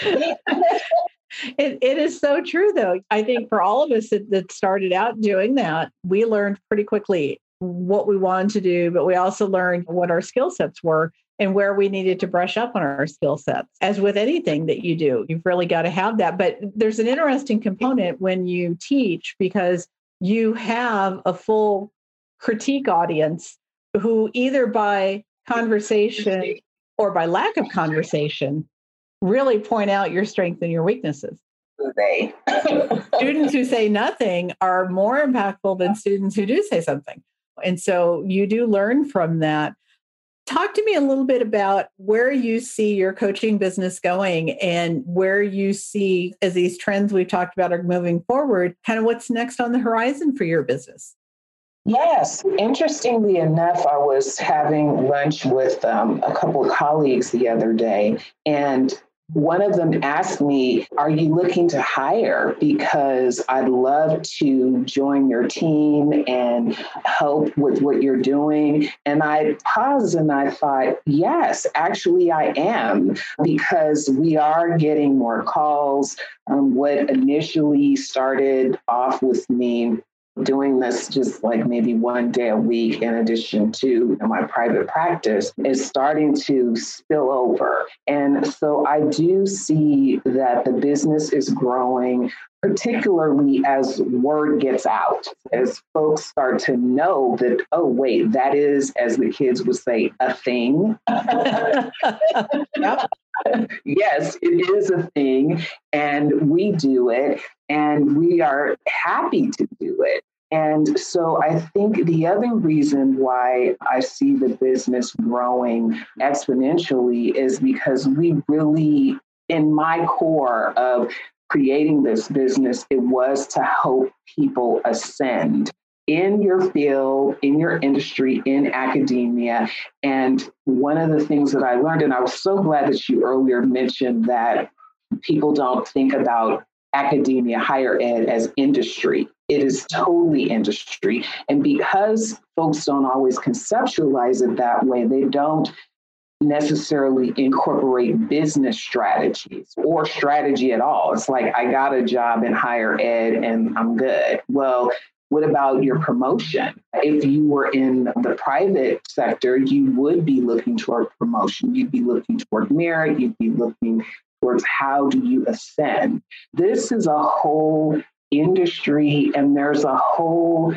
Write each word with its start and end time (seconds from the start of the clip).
it, 1.58 1.78
it 1.80 1.98
is 1.98 2.18
so 2.18 2.42
true 2.42 2.72
though 2.74 3.00
i 3.10 3.22
think 3.22 3.48
for 3.48 3.60
all 3.60 3.82
of 3.82 3.90
us 3.90 4.10
that, 4.10 4.30
that 4.30 4.50
started 4.52 4.92
out 4.92 5.20
doing 5.20 5.54
that 5.54 5.90
we 6.04 6.24
learned 6.24 6.58
pretty 6.68 6.84
quickly 6.84 7.40
what 7.58 8.06
we 8.06 8.16
wanted 8.16 8.50
to 8.50 8.60
do 8.60 8.90
but 8.90 9.04
we 9.06 9.14
also 9.14 9.46
learned 9.46 9.84
what 9.86 10.10
our 10.10 10.20
skill 10.20 10.50
sets 10.50 10.82
were 10.82 11.12
and 11.38 11.54
where 11.54 11.74
we 11.74 11.88
needed 11.88 12.20
to 12.20 12.26
brush 12.28 12.56
up 12.56 12.76
on 12.76 12.82
our 12.82 13.06
skill 13.06 13.36
sets. 13.36 13.68
As 13.80 14.00
with 14.00 14.16
anything 14.16 14.66
that 14.66 14.84
you 14.84 14.94
do, 14.94 15.26
you've 15.28 15.44
really 15.44 15.66
got 15.66 15.82
to 15.82 15.90
have 15.90 16.18
that. 16.18 16.38
But 16.38 16.58
there's 16.76 17.00
an 17.00 17.08
interesting 17.08 17.60
component 17.60 18.20
when 18.20 18.46
you 18.46 18.76
teach 18.80 19.34
because 19.40 19.88
you 20.20 20.54
have 20.54 21.20
a 21.26 21.34
full 21.34 21.90
critique 22.38 22.86
audience 22.86 23.58
who 24.00 24.30
either 24.32 24.66
by 24.66 25.24
conversation 25.48 26.56
or 26.98 27.10
by 27.10 27.26
lack 27.26 27.56
of 27.56 27.68
conversation 27.70 28.68
really 29.20 29.58
point 29.58 29.90
out 29.90 30.12
your 30.12 30.24
strengths 30.24 30.62
and 30.62 30.72
your 30.72 30.82
weaknesses. 30.82 31.38
They 31.96 32.34
students 33.16 33.52
who 33.52 33.64
say 33.64 33.88
nothing 33.88 34.52
are 34.60 34.88
more 34.88 35.24
impactful 35.24 35.78
than 35.78 35.94
students 35.94 36.36
who 36.36 36.46
do 36.46 36.62
say 36.62 36.80
something. 36.80 37.22
And 37.64 37.80
so 37.80 38.24
you 38.26 38.46
do 38.46 38.66
learn 38.66 39.08
from 39.08 39.40
that. 39.40 39.74
Talk 40.46 40.74
to 40.74 40.84
me 40.84 40.94
a 40.94 41.00
little 41.00 41.24
bit 41.24 41.40
about 41.40 41.86
where 41.96 42.30
you 42.30 42.60
see 42.60 42.94
your 42.94 43.12
coaching 43.12 43.58
business 43.58 44.00
going 44.00 44.50
and 44.60 45.02
where 45.06 45.40
you 45.40 45.72
see, 45.72 46.34
as 46.42 46.54
these 46.54 46.76
trends 46.76 47.12
we've 47.12 47.28
talked 47.28 47.56
about 47.56 47.72
are 47.72 47.82
moving 47.82 48.22
forward, 48.22 48.74
kind 48.84 48.98
of 48.98 49.04
what's 49.04 49.30
next 49.30 49.60
on 49.60 49.72
the 49.72 49.78
horizon 49.78 50.36
for 50.36 50.44
your 50.44 50.62
business. 50.62 51.14
Yes. 51.84 52.44
Interestingly 52.58 53.38
enough, 53.38 53.84
I 53.86 53.96
was 53.96 54.38
having 54.38 55.08
lunch 55.08 55.44
with 55.44 55.84
um, 55.84 56.22
a 56.24 56.34
couple 56.34 56.64
of 56.64 56.76
colleagues 56.76 57.30
the 57.32 57.48
other 57.48 57.72
day, 57.72 58.18
and 58.46 58.96
one 59.32 59.62
of 59.62 59.76
them 59.76 60.02
asked 60.04 60.40
me, 60.40 60.86
Are 60.98 61.10
you 61.10 61.34
looking 61.34 61.66
to 61.68 61.80
hire? 61.80 62.54
Because 62.60 63.42
I'd 63.48 63.68
love 63.68 64.22
to 64.22 64.84
join 64.84 65.28
your 65.28 65.48
team 65.48 66.24
and 66.26 66.74
help 67.04 67.56
with 67.56 67.80
what 67.80 68.02
you're 68.02 68.20
doing. 68.20 68.88
And 69.06 69.22
I 69.22 69.56
paused 69.64 70.14
and 70.14 70.30
I 70.30 70.50
thought, 70.50 70.98
Yes, 71.06 71.66
actually, 71.74 72.30
I 72.30 72.52
am, 72.56 73.16
because 73.42 74.10
we 74.10 74.36
are 74.36 74.76
getting 74.76 75.18
more 75.18 75.42
calls. 75.42 76.16
Um, 76.48 76.74
what 76.74 77.10
initially 77.10 77.96
started 77.96 78.78
off 78.88 79.22
with 79.22 79.48
me 79.48 79.98
doing 80.42 80.80
this 80.80 81.08
just 81.08 81.44
like 81.44 81.66
maybe 81.66 81.94
one 81.94 82.30
day 82.30 82.48
a 82.48 82.56
week 82.56 83.02
in 83.02 83.14
addition 83.14 83.70
to 83.70 84.16
my 84.20 84.42
private 84.44 84.88
practice 84.88 85.52
is 85.64 85.86
starting 85.86 86.34
to 86.34 86.74
spill 86.76 87.30
over. 87.30 87.86
And 88.06 88.46
so 88.46 88.86
I 88.86 89.02
do 89.02 89.46
see 89.46 90.20
that 90.24 90.64
the 90.64 90.72
business 90.72 91.32
is 91.32 91.50
growing 91.50 92.30
particularly 92.62 93.60
as 93.66 94.00
word 94.00 94.60
gets 94.60 94.86
out, 94.86 95.26
as 95.52 95.82
folks 95.92 96.24
start 96.24 96.60
to 96.60 96.76
know 96.76 97.36
that, 97.40 97.66
oh, 97.72 97.84
wait, 97.84 98.30
that 98.30 98.54
is, 98.54 98.92
as 98.92 99.16
the 99.16 99.30
kids 99.30 99.64
would 99.64 99.76
say, 99.76 100.12
a 100.20 100.32
thing. 100.32 100.96
yep. 101.10 101.90
Yes, 103.84 104.36
it 104.42 104.70
is 104.70 104.90
a 104.90 105.04
thing, 105.14 105.62
and 105.92 106.50
we 106.50 106.72
do 106.72 107.10
it, 107.10 107.40
and 107.68 108.16
we 108.16 108.40
are 108.40 108.76
happy 108.88 109.50
to 109.50 109.68
do 109.80 109.96
it. 110.06 110.24
And 110.50 110.98
so 110.98 111.42
I 111.42 111.58
think 111.58 112.04
the 112.04 112.26
other 112.26 112.54
reason 112.54 113.16
why 113.16 113.74
I 113.90 114.00
see 114.00 114.36
the 114.36 114.50
business 114.50 115.12
growing 115.12 115.98
exponentially 116.20 117.34
is 117.34 117.58
because 117.58 118.06
we 118.06 118.36
really, 118.48 119.18
in 119.48 119.72
my 119.72 120.04
core 120.04 120.72
of 120.78 121.10
creating 121.48 122.02
this 122.02 122.28
business, 122.28 122.86
it 122.90 123.00
was 123.00 123.46
to 123.46 123.62
help 123.62 124.10
people 124.36 124.82
ascend 124.84 125.70
in 126.06 126.42
your 126.42 126.70
field, 126.72 127.36
in 127.42 127.58
your 127.58 127.78
industry, 127.78 128.42
in 128.44 128.72
academia. 128.72 129.68
And 130.02 130.50
one 130.64 130.98
of 130.98 131.10
the 131.10 131.24
things 131.24 131.52
that 131.52 131.62
I 131.62 131.76
learned, 131.76 132.02
and 132.02 132.12
I 132.12 132.20
was 132.20 132.34
so 132.34 132.58
glad 132.58 132.92
that 132.92 133.08
you 133.08 133.24
earlier 133.24 133.62
mentioned 133.62 134.24
that 134.26 134.70
people 135.22 135.52
don't 135.52 135.86
think 135.86 136.12
about 136.12 136.64
academia, 136.94 137.58
higher 137.58 137.98
ed 138.00 138.26
as 138.26 138.52
industry. 138.56 139.28
It 139.48 139.62
is 139.62 139.86
totally 139.86 140.50
industry. 140.50 141.24
And 141.48 141.62
because 141.62 142.38
folks 142.56 142.84
don't 142.84 143.06
always 143.06 143.38
conceptualize 143.38 144.42
it 144.42 144.56
that 144.56 144.84
way, 144.84 145.06
they 145.06 145.24
don't 145.24 145.70
necessarily 146.40 147.32
incorporate 147.36 148.28
business 148.28 148.78
strategies 148.78 149.72
or 149.76 150.04
strategy 150.04 150.72
at 150.72 150.80
all. 150.80 151.12
It's 151.12 151.28
like, 151.28 151.54
I 151.54 151.70
got 151.70 151.94
a 151.94 152.02
job 152.02 152.42
in 152.42 152.52
higher 152.52 153.00
ed 153.00 153.34
and 153.34 153.78
I'm 153.78 153.96
good. 153.96 154.42
Well, 154.48 154.90
what 155.32 155.44
about 155.44 155.82
your 155.82 155.98
promotion? 155.98 156.78
If 156.92 157.24
you 157.24 157.48
were 157.48 157.70
in 157.70 158.04
the 158.04 158.36
private 158.36 159.00
sector, 159.08 159.56
you 159.56 159.90
would 159.92 160.26
be 160.26 160.42
looking 160.42 160.76
toward 160.76 161.06
promotion. 161.18 161.74
You'd 161.74 161.90
be 161.90 162.02
looking 162.02 162.38
toward 162.38 162.70
merit. 162.70 163.18
You'd 163.18 163.38
be 163.38 163.48
looking 163.48 164.04
towards 164.42 164.62
how 164.64 165.08
do 165.08 165.18
you 165.20 165.46
ascend. 165.46 166.20
This 166.52 166.92
is 166.92 167.06
a 167.06 167.18
whole 167.18 168.02
industry, 168.30 169.32
and 169.34 169.56
there's 169.56 169.84
a 169.84 169.96
whole 169.96 170.74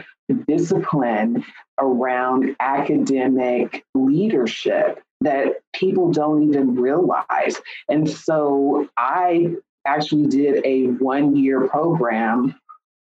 discipline 0.47 1.43
around 1.77 2.55
academic 2.61 3.83
leadership 3.93 5.03
that 5.19 5.55
people 5.73 6.13
don't 6.13 6.43
even 6.47 6.75
realize. 6.75 7.59
And 7.89 8.09
so 8.09 8.87
I 8.95 9.55
actually 9.85 10.27
did 10.27 10.65
a 10.65 10.87
one 10.87 11.35
year 11.35 11.67
program 11.67 12.55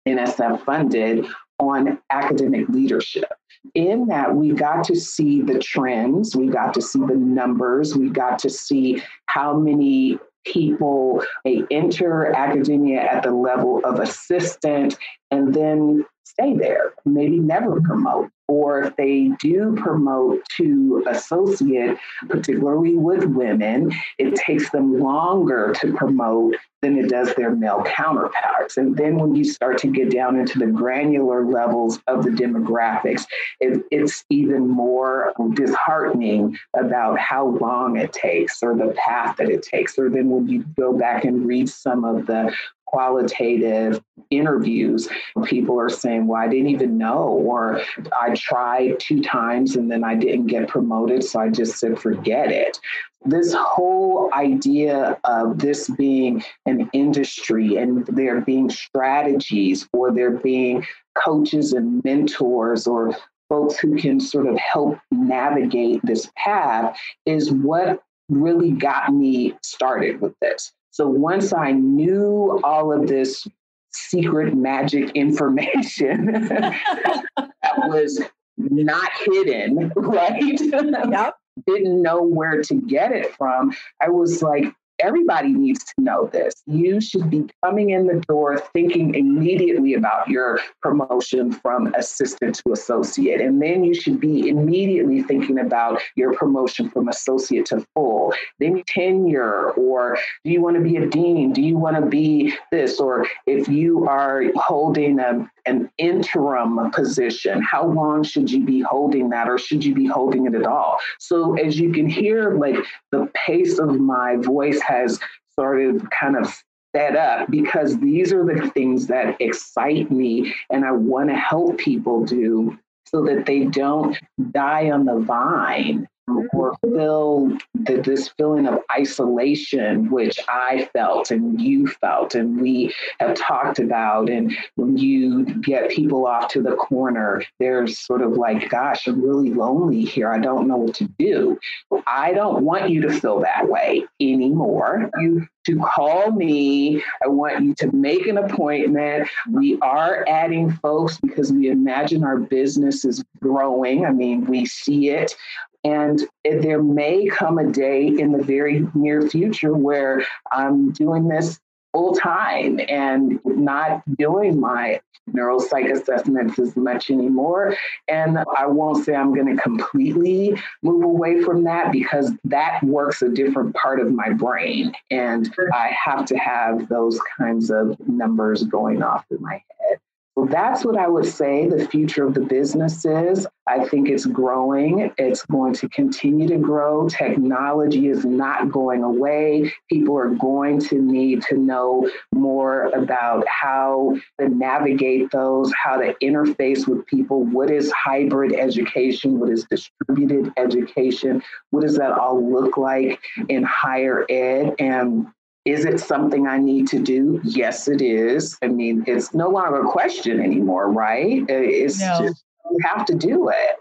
NSF 0.06 0.64
funded 0.64 1.26
on 1.58 1.98
academic 2.10 2.68
leadership. 2.68 3.32
In 3.74 4.06
that, 4.06 4.34
we 4.34 4.52
got 4.52 4.84
to 4.84 4.96
see 4.96 5.42
the 5.42 5.58
trends, 5.58 6.36
we 6.36 6.48
got 6.48 6.74
to 6.74 6.82
see 6.82 7.00
the 7.00 7.16
numbers, 7.16 7.96
we 7.96 8.08
got 8.08 8.38
to 8.40 8.50
see 8.50 9.02
how 9.26 9.58
many 9.58 10.18
people 10.44 11.24
they 11.44 11.62
enter 11.70 12.32
academia 12.36 13.00
at 13.00 13.22
the 13.24 13.32
level 13.32 13.80
of 13.84 13.98
assistant 13.98 14.96
and 15.30 15.52
then 15.52 16.04
stay 16.24 16.54
there, 16.54 16.92
maybe 17.04 17.40
never 17.40 17.80
promote 17.80 18.30
or 18.48 18.82
if 18.82 18.96
they 18.96 19.30
do 19.40 19.74
promote 19.76 20.44
to 20.56 21.04
associate, 21.08 21.96
particularly 22.28 22.94
with 22.94 23.24
women, 23.24 23.92
it 24.18 24.34
takes 24.36 24.70
them 24.70 25.00
longer 25.00 25.74
to 25.80 25.92
promote 25.94 26.54
than 26.82 26.98
it 26.98 27.08
does 27.08 27.34
their 27.34 27.50
male 27.50 27.82
counterparts. 27.84 28.76
And 28.76 28.96
then 28.96 29.16
when 29.16 29.34
you 29.34 29.44
start 29.44 29.78
to 29.78 29.88
get 29.88 30.10
down 30.10 30.36
into 30.36 30.58
the 30.58 30.66
granular 30.66 31.44
levels 31.44 31.98
of 32.06 32.22
the 32.22 32.30
demographics, 32.30 33.24
it, 33.60 33.82
it's 33.90 34.24
even 34.30 34.68
more 34.68 35.32
disheartening 35.54 36.56
about 36.74 37.18
how 37.18 37.46
long 37.46 37.96
it 37.96 38.12
takes 38.12 38.62
or 38.62 38.76
the 38.76 38.94
path 38.96 39.36
that 39.38 39.48
it 39.48 39.62
takes. 39.62 39.98
Or 39.98 40.08
then 40.08 40.30
when 40.30 40.48
you 40.48 40.64
go 40.76 40.92
back 40.92 41.24
and 41.24 41.46
read 41.46 41.68
some 41.68 42.04
of 42.04 42.26
the 42.26 42.54
qualitative 42.86 44.02
interviews, 44.30 45.08
people 45.44 45.78
are 45.78 45.88
saying, 45.88 46.26
Well, 46.26 46.40
I 46.40 46.48
didn't 46.48 46.68
even 46.68 46.96
know, 46.98 47.24
or 47.24 47.80
I 48.18 48.34
tried 48.34 48.98
two 49.00 49.22
times 49.22 49.76
and 49.76 49.90
then 49.90 50.04
I 50.04 50.14
didn't 50.14 50.46
get 50.46 50.68
promoted. 50.68 51.22
So 51.24 51.40
I 51.40 51.48
just 51.48 51.78
said, 51.78 51.98
Forget 51.98 52.50
it. 52.50 52.78
This 53.24 53.52
whole 53.54 54.30
idea 54.34 55.18
of 55.24 55.58
this 55.58 55.88
being 55.90 56.44
an 56.66 56.88
industry 56.92 57.76
and 57.76 58.06
there 58.06 58.40
being 58.40 58.70
strategies 58.70 59.88
or 59.92 60.12
there 60.12 60.30
being 60.30 60.86
coaches 61.16 61.72
and 61.72 62.02
mentors 62.04 62.86
or 62.86 63.16
folks 63.48 63.78
who 63.78 63.96
can 63.96 64.20
sort 64.20 64.46
of 64.46 64.56
help 64.58 64.98
navigate 65.10 66.00
this 66.04 66.30
path 66.36 66.98
is 67.26 67.50
what 67.50 68.02
really 68.28 68.72
got 68.72 69.12
me 69.12 69.54
started 69.62 70.20
with 70.20 70.34
this. 70.40 70.72
So 70.96 71.06
once 71.06 71.52
I 71.52 71.72
knew 71.72 72.58
all 72.64 72.90
of 72.90 73.06
this 73.06 73.46
secret 73.92 74.54
magic 74.54 75.10
information 75.14 76.32
that 76.48 77.52
was 77.76 78.22
not 78.56 79.10
hidden, 79.26 79.92
right? 79.96 80.58
Yep. 80.58 81.34
Didn't 81.66 82.00
know 82.00 82.22
where 82.22 82.62
to 82.62 82.74
get 82.76 83.12
it 83.12 83.34
from. 83.36 83.76
I 84.00 84.08
was 84.08 84.42
like, 84.42 84.72
everybody 85.00 85.52
needs 85.52 85.84
to 85.84 85.94
know 85.98 86.28
this. 86.32 86.54
You 86.66 87.00
should 87.00 87.30
be 87.30 87.46
coming 87.64 87.90
in 87.90 88.06
the 88.06 88.20
door 88.28 88.58
thinking 88.72 89.14
immediately 89.14 89.94
about 89.94 90.28
your 90.28 90.60
promotion 90.82 91.52
from 91.52 91.94
assistant 91.94 92.60
to 92.64 92.72
associate. 92.72 93.40
And 93.40 93.60
then 93.60 93.84
you 93.84 93.94
should 93.94 94.20
be 94.20 94.48
immediately 94.48 95.22
thinking 95.22 95.58
about 95.58 96.00
your 96.14 96.34
promotion 96.34 96.90
from 96.90 97.08
associate 97.08 97.66
to 97.66 97.84
full. 97.94 98.34
Then 98.58 98.82
tenure, 98.86 99.70
or 99.72 100.18
do 100.44 100.50
you 100.50 100.60
want 100.60 100.76
to 100.76 100.82
be 100.82 100.96
a 100.96 101.06
dean? 101.06 101.52
Do 101.52 101.62
you 101.62 101.76
want 101.76 101.96
to 101.96 102.06
be 102.06 102.54
this? 102.70 103.00
Or 103.00 103.26
if 103.46 103.68
you 103.68 104.06
are 104.08 104.44
holding 104.56 105.18
a, 105.18 105.48
an 105.66 105.90
interim 105.98 106.90
position, 106.90 107.62
how 107.62 107.86
long 107.86 108.22
should 108.22 108.50
you 108.50 108.64
be 108.64 108.80
holding 108.80 109.30
that? 109.30 109.48
Or 109.48 109.58
should 109.58 109.84
you 109.84 109.94
be 109.94 110.06
holding 110.06 110.46
it 110.46 110.54
at 110.54 110.64
all? 110.64 110.98
So 111.18 111.54
as 111.54 111.78
you 111.78 111.92
can 111.92 112.08
hear, 112.08 112.54
like 112.54 112.76
the 113.10 113.30
pace 113.34 113.78
of 113.78 113.98
my 113.98 114.36
voice 114.36 114.80
has 114.86 115.18
started 115.52 116.08
kind 116.10 116.36
of 116.36 116.52
sped 116.96 117.16
up 117.16 117.50
because 117.50 117.98
these 117.98 118.32
are 118.32 118.44
the 118.44 118.70
things 118.70 119.06
that 119.06 119.36
excite 119.40 120.10
me 120.10 120.54
and 120.70 120.84
I 120.84 120.92
want 120.92 121.28
to 121.28 121.36
help 121.36 121.78
people 121.78 122.24
do 122.24 122.78
so 123.06 123.24
that 123.24 123.46
they 123.46 123.64
don't 123.64 124.16
die 124.50 124.90
on 124.90 125.04
the 125.04 125.18
vine 125.18 126.08
or 126.52 126.76
feel 126.82 127.56
the, 127.74 128.02
this 128.02 128.28
feeling 128.28 128.66
of 128.66 128.80
isolation, 128.92 130.10
which 130.10 130.38
I 130.48 130.88
felt 130.92 131.30
and 131.30 131.60
you 131.60 131.86
felt, 131.86 132.34
and 132.34 132.60
we 132.60 132.94
have 133.20 133.36
talked 133.36 133.78
about. 133.78 134.28
And 134.28 134.56
when 134.74 134.96
you 134.96 135.44
get 135.60 135.90
people 135.90 136.26
off 136.26 136.48
to 136.52 136.62
the 136.62 136.76
corner, 136.76 137.42
they're 137.60 137.86
sort 137.86 138.22
of 138.22 138.32
like, 138.32 138.68
gosh, 138.70 139.06
I'm 139.06 139.22
really 139.22 139.52
lonely 139.52 140.04
here. 140.04 140.30
I 140.30 140.38
don't 140.38 140.66
know 140.66 140.76
what 140.76 140.94
to 140.96 141.08
do. 141.18 141.58
I 142.06 142.32
don't 142.32 142.64
want 142.64 142.90
you 142.90 143.02
to 143.02 143.20
feel 143.20 143.40
that 143.40 143.68
way 143.68 144.04
anymore. 144.20 145.10
You 145.18 145.46
to 145.66 145.76
call 145.78 146.30
me. 146.30 147.02
I 147.24 147.28
want 147.28 147.62
you 147.64 147.74
to 147.74 147.92
make 147.92 148.26
an 148.26 148.38
appointment. 148.38 149.28
We 149.50 149.78
are 149.80 150.24
adding 150.28 150.72
folks 150.72 151.18
because 151.18 151.52
we 151.52 151.68
imagine 151.68 152.24
our 152.24 152.38
business 152.38 153.04
is 153.04 153.22
growing. 153.40 154.06
I 154.06 154.12
mean, 154.12 154.46
we 154.46 154.64
see 154.66 155.10
it. 155.10 155.36
And 155.84 156.20
there 156.44 156.82
may 156.82 157.26
come 157.26 157.58
a 157.58 157.70
day 157.70 158.06
in 158.06 158.32
the 158.32 158.42
very 158.42 158.86
near 158.94 159.28
future 159.28 159.74
where 159.74 160.26
I'm 160.50 160.90
doing 160.92 161.28
this 161.28 161.60
full 161.96 162.14
time 162.14 162.78
and 162.90 163.40
not 163.46 164.02
doing 164.18 164.60
my 164.60 165.00
neuropsych 165.32 165.90
assessments 165.90 166.58
as 166.58 166.76
much 166.76 167.08
anymore. 167.08 167.74
And 168.06 168.38
I 168.54 168.66
won't 168.66 169.02
say 169.02 169.14
I'm 169.14 169.34
going 169.34 169.56
to 169.56 169.62
completely 169.62 170.60
move 170.82 171.02
away 171.04 171.42
from 171.42 171.64
that 171.64 171.92
because 171.92 172.32
that 172.44 172.82
works 172.82 173.22
a 173.22 173.30
different 173.30 173.74
part 173.76 173.98
of 173.98 174.12
my 174.12 174.28
brain. 174.28 174.92
And 175.10 175.50
I 175.72 175.96
have 176.04 176.26
to 176.26 176.36
have 176.36 176.86
those 176.90 177.18
kinds 177.38 177.70
of 177.70 177.98
numbers 178.06 178.64
going 178.64 179.02
off 179.02 179.24
in 179.30 179.40
my 179.40 179.62
head. 179.80 179.98
That's 180.36 180.84
what 180.84 180.98
I 180.98 181.08
would 181.08 181.24
say 181.24 181.66
the 181.66 181.88
future 181.88 182.26
of 182.26 182.34
the 182.34 182.40
business 182.40 183.04
is. 183.06 183.46
I 183.66 183.88
think 183.88 184.08
it's 184.08 184.26
growing. 184.26 185.10
It's 185.16 185.44
going 185.46 185.72
to 185.74 185.88
continue 185.88 186.46
to 186.48 186.58
grow. 186.58 187.08
Technology 187.08 188.08
is 188.08 188.24
not 188.24 188.70
going 188.70 189.02
away. 189.02 189.72
People 189.90 190.16
are 190.18 190.28
going 190.28 190.78
to 190.82 191.00
need 191.00 191.42
to 191.48 191.56
know 191.56 192.08
more 192.34 192.84
about 192.90 193.44
how 193.48 194.16
to 194.38 194.48
navigate 194.50 195.30
those, 195.30 195.72
how 195.72 195.96
to 195.96 196.14
interface 196.22 196.86
with 196.86 197.06
people. 197.06 197.42
What 197.42 197.70
is 197.70 197.90
hybrid 197.90 198.52
education? 198.52 199.40
What 199.40 199.48
is 199.48 199.64
distributed 199.64 200.52
education? 200.58 201.42
What 201.70 201.82
does 201.82 201.96
that 201.96 202.12
all 202.12 202.46
look 202.48 202.76
like 202.76 203.20
in 203.48 203.62
higher 203.62 204.26
ed? 204.28 204.74
And 204.78 205.26
is 205.66 205.84
it 205.84 206.00
something 206.00 206.46
I 206.46 206.58
need 206.58 206.86
to 206.88 207.00
do? 207.00 207.40
Yes, 207.42 207.88
it 207.88 208.00
is. 208.00 208.56
I 208.62 208.68
mean, 208.68 209.04
it's 209.06 209.34
no 209.34 209.48
longer 209.48 209.82
a 209.82 209.90
question 209.90 210.40
anymore, 210.40 210.90
right? 210.90 211.42
Uh, 211.42 211.44
it's 211.48 212.00
no. 212.00 212.18
just 212.22 212.44
you 212.70 212.78
have 212.84 213.04
to 213.06 213.14
do 213.14 213.48
it. 213.48 213.76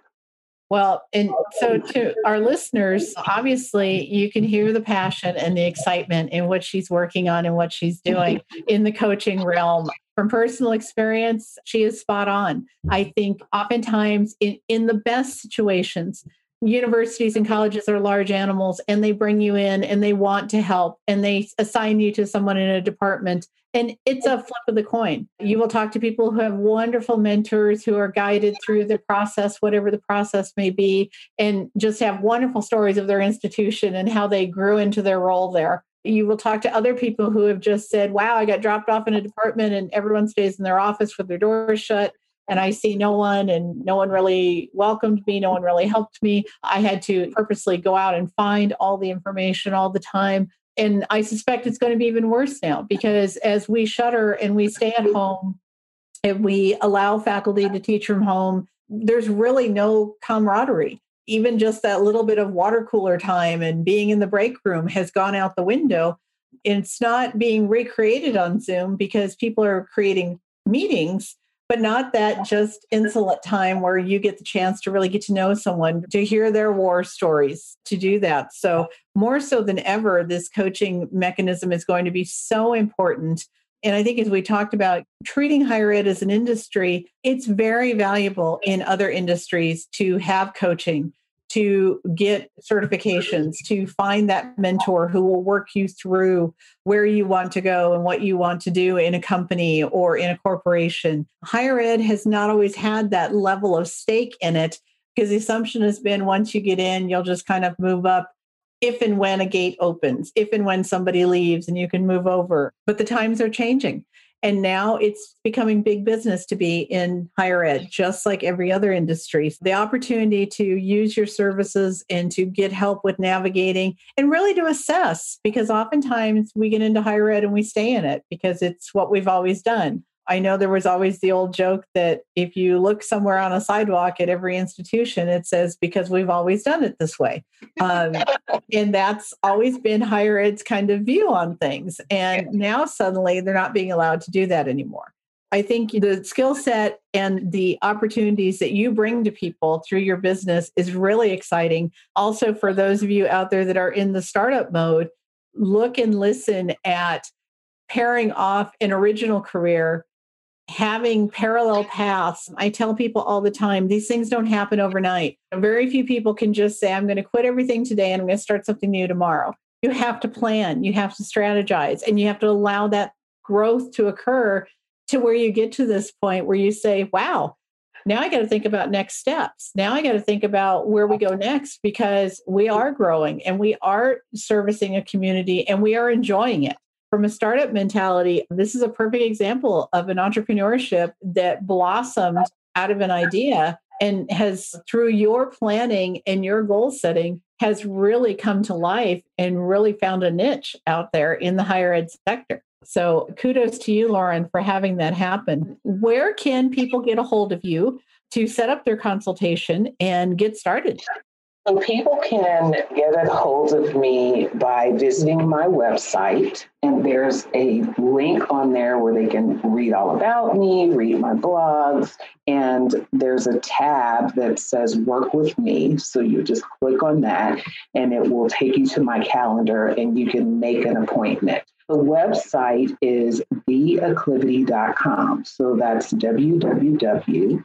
Well, 0.72 1.04
and 1.14 1.30
so 1.60 1.78
to 1.78 2.16
our 2.26 2.40
listeners, 2.40 3.14
obviously 3.28 4.08
you 4.08 4.32
can 4.32 4.44
hear 4.44 4.74
the 4.74 4.82
passion 4.82 5.38
and 5.38 5.56
the 5.56 5.66
excitement 5.66 6.32
in 6.32 6.48
what 6.48 6.64
she's 6.64 6.90
working 6.90 7.30
on 7.30 7.46
and 7.46 7.56
what 7.56 7.72
she's 7.72 8.02
doing 8.02 8.42
in 8.68 8.84
the 8.84 8.92
coaching 8.92 9.44
realm. 9.44 9.90
From 10.16 10.28
personal 10.28 10.72
experience, 10.72 11.58
she 11.66 11.84
is 11.84 12.02
spot 12.02 12.28
on. 12.28 12.66
I 12.90 13.14
think 13.16 13.42
oftentimes 13.54 14.36
in, 14.40 14.58
in 14.68 14.88
the 14.88 14.96
best 14.96 15.40
situations, 15.40 16.26
universities 16.66 17.36
and 17.36 17.48
colleges 17.48 17.88
are 17.88 18.00
large 18.00 18.32
animals 18.32 18.82
and 18.88 19.04
they 19.04 19.12
bring 19.12 19.40
you 19.40 19.56
in 19.56 19.84
and 19.84 20.02
they 20.02 20.14
want 20.14 20.50
to 20.50 20.62
help 20.62 21.00
and 21.08 21.24
they 21.24 21.48
assign 21.60 22.00
you 22.00 22.12
to 22.12 22.26
someone 22.26 22.58
in 22.58 22.70
a 22.70 22.82
department 22.82 23.48
and 23.76 23.98
it's 24.06 24.26
a 24.26 24.38
flip 24.38 24.62
of 24.70 24.76
the 24.76 24.84
coin. 24.84 25.28
You 25.38 25.60
will 25.60 25.68
talk 25.68 25.92
to 25.92 26.00
people 26.00 26.32
who 26.32 26.40
have 26.40 26.54
wonderful 26.54 27.18
mentors 27.18 27.84
who 27.84 27.98
are 27.98 28.08
guided 28.08 28.56
through 28.66 28.86
the 28.86 28.98
process, 28.98 29.58
whatever 29.58 29.92
the 29.92 30.00
process 30.00 30.54
may 30.56 30.70
be, 30.70 31.12
and 31.38 31.70
just 31.78 32.00
have 32.00 32.22
wonderful 32.22 32.62
stories 32.62 32.96
of 32.96 33.08
their 33.08 33.20
institution 33.20 33.94
and 33.94 34.08
how 34.08 34.28
they 34.28 34.48
grew 34.48 34.78
into 34.78 35.02
their 35.02 35.20
role 35.20 35.52
there. 35.52 35.84
You 36.06 36.26
will 36.26 36.38
talk 36.38 36.62
to 36.62 36.74
other 36.74 36.94
people 36.94 37.32
who 37.32 37.42
have 37.48 37.60
just 37.60 37.90
said, 37.90 38.12
Wow, 38.12 38.38
I 38.38 38.46
got 38.46 38.62
dropped 38.62 38.88
off 38.90 39.10
in 39.10 39.14
a 39.14 39.20
department 39.20 39.74
and 39.74 39.92
everyone 39.92 40.30
stays 40.30 40.58
in 40.58 40.64
their 40.64 40.80
office 40.80 41.18
with 41.18 41.28
their 41.28 41.38
doors 41.38 41.82
shut 41.82 42.14
and 42.48 42.60
I 42.60 42.72
see 42.72 42.96
no 42.96 43.12
one 43.12 43.50
and 43.50 43.84
no 43.84 43.96
one 43.96 44.10
really 44.10 44.70
welcomed 44.74 45.26
me, 45.26 45.40
no 45.40 45.52
one 45.52 45.64
really 45.64 45.88
helped 45.88 46.22
me. 46.22 46.46
I 46.64 46.80
had 46.80 47.02
to 47.04 47.32
purposely 47.32 47.78
go 47.78 47.96
out 47.96 48.16
and 48.16 48.32
find 48.34 48.74
all 48.74 48.98
the 48.98 49.10
information 49.10 49.74
all 49.74 49.90
the 49.90 50.00
time. 50.00 50.50
And 50.78 51.06
I 51.10 51.22
suspect 51.22 51.66
it's 51.66 51.78
going 51.78 51.94
to 51.94 52.00
be 52.00 52.06
even 52.06 52.30
worse 52.30 52.62
now 52.62 52.82
because 52.82 53.38
as 53.38 53.70
we 53.70 53.86
shutter 53.86 54.34
and 54.34 54.56
we 54.56 54.68
stay 54.68 54.94
at 54.94 55.06
home 55.12 55.60
and 56.24 56.44
we 56.44 56.78
allow 56.82 57.18
faculty 57.20 57.70
to 57.70 57.80
teach 57.80 58.06
from 58.06 58.22
home, 58.22 58.68
there's 58.90 59.30
really 59.30 59.70
no 59.70 60.16
camaraderie. 60.22 61.02
Even 61.28 61.58
just 61.58 61.82
that 61.82 62.04
little 62.04 62.24
bit 62.24 62.38
of 62.38 62.52
water 62.52 62.86
cooler 62.90 63.18
time 63.18 63.62
and 63.62 63.84
being 63.84 64.10
in 64.10 64.20
the 64.20 64.28
break 64.28 64.58
room 64.64 64.88
has 64.88 65.10
gone 65.10 65.34
out 65.34 65.56
the 65.56 65.64
window. 65.64 66.20
It's 66.64 67.02
not 67.02 67.40
being 67.40 67.68
recreated 67.68 68.38
on 68.38 68.60
Zoom 68.60 68.96
because 68.96 69.36
people 69.36 69.64
are 69.64 69.88
creating 69.92 70.40
meetings 70.68 71.36
but 71.68 71.82
not 71.82 72.14
that 72.14 72.46
just 72.46 72.86
insolent 72.92 73.42
time 73.44 73.82
where 73.82 73.98
you 73.98 74.20
get 74.20 74.38
the 74.38 74.44
chance 74.44 74.80
to 74.82 74.92
really 74.92 75.10
get 75.10 75.22
to 75.24 75.34
know 75.34 75.54
someone, 75.54 76.04
to 76.12 76.24
hear 76.24 76.52
their 76.52 76.72
war 76.72 77.04
stories, 77.04 77.78
to 77.86 77.98
do 77.98 78.20
that. 78.20 78.54
So, 78.54 78.88
more 79.16 79.40
so 79.40 79.62
than 79.62 79.80
ever, 79.80 80.24
this 80.24 80.50
coaching 80.50 81.08
mechanism 81.12 81.72
is 81.72 81.86
going 81.86 82.06
to 82.06 82.12
be 82.12 82.24
so 82.24 82.74
important. 82.74 83.46
And 83.84 83.96
I 83.96 84.04
think 84.04 84.20
as 84.20 84.30
we 84.30 84.42
talked 84.42 84.74
about 84.74 85.04
treating 85.24 85.64
higher 85.64 85.92
ed 85.92 86.08
as 86.08 86.22
an 86.22 86.30
industry, 86.30 87.12
it's 87.24 87.46
very 87.46 87.94
valuable 87.94 88.60
in 88.64 88.82
other 88.82 89.10
industries 89.10 89.86
to 89.94 90.18
have 90.18 90.54
coaching 90.54 91.14
to 91.50 92.02
get 92.16 92.52
certifications, 92.62 93.58
to 93.66 93.88
find 93.88 94.30
that 94.30 94.58
mentor 94.58 95.08
who 95.08 95.24
will 95.24 95.44
work 95.44 95.70
you 95.76 95.88
through 95.88 96.54
where 96.84 97.06
you 97.06 97.26
want 97.26 97.52
to 97.54 97.62
go 97.62 97.94
and 97.94 98.04
what 98.04 98.22
you 98.22 98.38
want 98.38 98.62
to 98.62 98.72
do 98.72 98.98
in 98.98 99.14
a 99.14 99.22
company 99.22 99.84
or 99.84 100.18
in 100.18 100.30
a 100.30 100.38
corporation. 100.38 101.28
Higher 101.44 101.80
ed 101.80 102.02
has 102.02 102.26
not 102.26 102.50
always 102.50 102.76
had 102.76 103.12
that 103.12 103.36
level 103.36 103.78
of 103.78 103.88
stake 103.88 104.36
in 104.42 104.56
it 104.56 104.80
because 105.16 105.30
the 105.30 105.38
assumption 105.38 105.82
has 105.82 106.00
been 106.00 106.26
once 106.26 106.54
you 106.54 106.62
get 106.62 106.80
in, 106.80 107.10
you'll 107.10 107.24
just 107.24 107.46
kind 107.46 107.64
of 107.64 107.78
move 107.80 108.06
up 108.06 108.32
if 108.82 109.02
and 109.02 109.18
when 109.18 109.40
a 109.40 109.46
gate 109.46 109.78
opens, 109.80 110.32
if 110.36 110.50
and 110.52 110.66
when 110.66 110.84
somebody 110.84 111.26
leaves 111.26 111.68
and 111.68 111.78
you 111.78 111.88
can 111.88 112.06
move 112.06 112.28
over. 112.28 112.74
But 112.86 112.98
the 112.98 113.04
times 113.04 113.40
are 113.40 113.50
changing. 113.50 114.06
And 114.46 114.62
now 114.62 114.98
it's 114.98 115.36
becoming 115.44 115.82
big 115.82 116.06
business 116.06 116.46
to 116.46 116.56
be 116.56 116.82
in 116.82 117.32
higher 117.36 117.66
ed, 117.66 117.88
just 117.90 118.28
like 118.28 118.44
every 118.44 118.72
other 118.72 118.94
industry. 118.94 119.52
The 119.60 119.74
opportunity 119.74 120.46
to 120.46 120.64
use 120.64 121.18
your 121.18 121.26
services 121.26 122.06
and 122.12 122.32
to 122.34 122.46
get 122.46 122.72
help 122.72 123.04
with 123.04 123.18
navigating 123.18 123.98
and 124.18 124.30
really 124.30 124.54
to 124.54 124.68
assess, 124.68 125.40
because 125.44 125.72
oftentimes 125.72 126.52
we 126.54 126.70
get 126.70 126.84
into 126.84 127.02
higher 127.02 127.32
ed 127.32 127.44
and 127.44 127.54
we 127.54 127.64
stay 127.64 127.96
in 127.96 128.06
it 128.06 128.24
because 128.30 128.62
it's 128.62 128.94
what 128.94 129.10
we've 129.10 129.28
always 129.28 129.64
done. 129.64 130.04
I 130.28 130.40
know 130.40 130.58
there 130.58 130.70
was 130.70 130.86
always 130.86 131.20
the 131.20 131.32
old 131.32 131.54
joke 131.54 131.86
that 131.94 132.22
if 132.36 132.56
you 132.56 132.80
look 132.80 133.04
somewhere 133.04 133.38
on 133.38 133.52
a 133.52 133.62
sidewalk 133.62 134.20
at 134.20 134.30
every 134.30 134.58
institution, 134.58 135.30
it 135.30 135.46
says, 135.46 135.78
because 135.80 136.10
we've 136.10 136.30
always 136.30 136.64
done 136.64 136.84
it 136.84 136.98
this 137.00 137.20
way. 137.20 137.44
Um, 137.80 138.14
and 138.74 138.94
that's 138.94 139.34
always 139.44 139.78
been 139.78 140.02
higher 140.02 140.40
ed's 140.40 140.64
kind 140.64 140.90
of 140.90 141.02
view 141.02 141.32
on 141.32 141.58
things. 141.58 142.02
And 142.10 142.52
now 142.52 142.86
suddenly 142.86 143.40
they're 143.40 143.54
not 143.54 143.74
being 143.74 143.92
allowed 143.92 144.22
to 144.22 144.32
do 144.32 144.48
that 144.48 144.68
anymore. 144.68 145.14
I 145.52 145.62
think 145.62 145.92
the 145.92 146.24
skill 146.24 146.56
set 146.56 147.00
and 147.14 147.52
the 147.52 147.78
opportunities 147.82 148.60
that 148.60 148.72
you 148.72 148.92
bring 148.92 149.24
to 149.24 149.32
people 149.32 149.84
through 149.88 150.00
your 150.00 150.18
business 150.18 150.72
is 150.76 150.94
really 150.94 151.32
exciting. 151.32 151.92
Also, 152.16 152.54
for 152.54 152.74
those 152.74 153.04
of 153.04 153.12
you 153.12 153.28
out 153.28 153.52
there 153.52 153.64
that 153.64 153.78
are 153.78 153.92
in 153.92 154.14
the 154.14 154.22
startup 154.22 154.74
mode, 154.74 155.10
look 155.54 155.98
and 155.98 156.20
listen 156.20 156.74
at 156.84 157.30
pairing 157.88 158.32
off 158.32 158.74
an 158.82 158.92
original 158.92 159.40
career 159.40 160.06
having 160.70 161.30
parallel 161.30 161.84
paths. 161.86 162.52
I 162.58 162.70
tell 162.70 162.96
people 162.96 163.22
all 163.22 163.42
the 163.42 163.52
time 163.52 163.88
these 163.88 164.08
things 164.08 164.30
don't 164.30 164.48
happen 164.48 164.80
overnight. 164.80 165.38
Very 165.54 165.90
few 165.90 166.06
people 166.06 166.34
can 166.34 166.54
just 166.54 166.80
say, 166.80 166.92
I'm 166.92 167.06
going 167.06 167.18
to 167.18 167.24
quit 167.24 167.46
everything 167.46 167.86
today 167.86 168.12
and 168.12 168.22
I'm 168.22 168.28
going 168.28 168.38
to 168.38 168.44
start 168.44 168.66
something 168.66 168.90
new 168.90 169.08
tomorrow. 169.08 169.54
You 169.82 169.92
have 169.92 170.20
to 170.22 170.28
plan, 170.28 170.84
you 170.84 170.94
have 170.94 171.16
to 171.18 171.24
strategize, 171.24 172.02
and 172.08 172.20
you 172.20 172.28
have 172.28 172.40
to 172.40 172.50
allow 172.50 172.88
that 172.88 173.12
growth 173.44 173.92
to 173.92 174.08
occur 174.08 174.66
to 175.10 175.20
where 175.20 175.36
you 175.36 175.52
get 175.52 175.72
to 175.74 175.86
this 175.86 176.12
point 176.12 176.48
where 176.48 176.58
you 176.58 176.72
say, 176.72 177.08
wow, 177.14 177.56
now 178.08 178.20
I 178.20 178.30
got 178.30 178.40
to 178.40 178.48
think 178.48 178.66
about 178.66 178.90
next 178.90 179.16
steps. 179.16 179.72
Now 179.76 179.94
I 179.94 180.02
got 180.02 180.14
to 180.14 180.20
think 180.20 180.44
about 180.44 180.90
where 180.90 181.06
we 181.06 181.18
go 181.18 181.36
next 181.36 181.80
because 181.84 182.42
we 182.48 182.70
are 182.70 182.92
growing 182.92 183.44
and 183.44 183.60
we 183.60 183.76
are 183.82 184.22
servicing 184.34 184.96
a 184.96 185.04
community 185.04 185.68
and 185.68 185.82
we 185.82 185.96
are 185.96 186.10
enjoying 186.10 186.64
it 186.64 186.78
from 187.16 187.24
a 187.24 187.30
startup 187.30 187.72
mentality, 187.72 188.46
this 188.50 188.76
is 188.76 188.82
a 188.82 188.90
perfect 188.90 189.24
example 189.24 189.88
of 189.94 190.10
an 190.10 190.18
entrepreneurship 190.18 191.14
that 191.22 191.66
blossomed 191.66 192.46
out 192.76 192.92
of 192.92 193.00
an 193.00 193.10
idea 193.10 193.80
and 194.02 194.30
has, 194.30 194.76
through 194.86 195.08
your 195.08 195.46
planning 195.50 196.22
and 196.28 196.44
your 196.44 196.62
goal 196.62 196.92
setting, 196.92 197.42
has 197.62 197.86
really 197.86 198.36
come 198.36 198.62
to 198.64 198.74
life 198.74 199.24
and 199.38 199.66
really 199.66 199.94
found 199.94 200.24
a 200.24 200.30
niche 200.30 200.76
out 200.88 201.14
there 201.14 201.34
in 201.34 201.56
the 201.56 201.64
higher 201.64 201.94
ed 201.94 202.10
sector. 202.28 202.62
So 202.84 203.34
kudos 203.38 203.78
to 203.78 203.94
you, 203.94 204.10
Loren, 204.10 204.50
for 204.50 204.60
having 204.60 204.98
that 204.98 205.14
happen. 205.14 205.78
Where 205.84 206.34
can 206.34 206.70
people 206.70 207.00
get 207.00 207.18
a 207.18 207.24
hold 207.24 207.54
of 207.54 207.64
you 207.64 208.02
to 208.32 208.46
set 208.46 208.70
up 208.70 208.84
their 208.84 208.98
consultation 208.98 209.96
and 210.02 210.38
get 210.38 210.58
started? 210.58 211.02
So 211.68 211.80
people 211.80 212.20
can 212.24 212.74
get 212.96 213.16
a 213.16 213.28
hold 213.28 213.74
of 213.74 213.96
me 213.96 214.48
by 214.54 214.92
visiting 214.92 215.50
my 215.50 215.66
website, 215.66 216.68
and 216.84 217.04
there's 217.04 217.48
a 217.56 217.82
link 217.98 218.52
on 218.52 218.72
there 218.72 219.00
where 219.00 219.16
they 219.16 219.26
can 219.26 219.60
read 219.62 219.94
all 219.94 220.16
about 220.16 220.56
me, 220.56 220.92
read 220.92 221.20
my 221.20 221.34
blogs, 221.34 222.18
and 222.46 223.08
there's 223.12 223.48
a 223.48 223.58
tab 223.62 224.36
that 224.36 224.60
says 224.60 224.96
work 224.96 225.34
with 225.34 225.58
me. 225.58 225.98
So 225.98 226.20
you 226.20 226.44
just 226.44 226.62
click 226.80 227.02
on 227.02 227.22
that, 227.22 227.60
and 227.96 228.14
it 228.14 228.30
will 228.30 228.48
take 228.48 228.78
you 228.78 228.86
to 228.90 229.02
my 229.02 229.24
calendar, 229.26 229.88
and 229.88 230.20
you 230.20 230.28
can 230.28 230.60
make 230.60 230.86
an 230.86 230.98
appointment. 230.98 231.64
The 231.90 231.96
website 231.96 232.96
is 233.02 233.42
theacclivity.com. 233.68 235.46
So 235.46 235.76
that's 235.76 236.14
www.the 236.14 237.64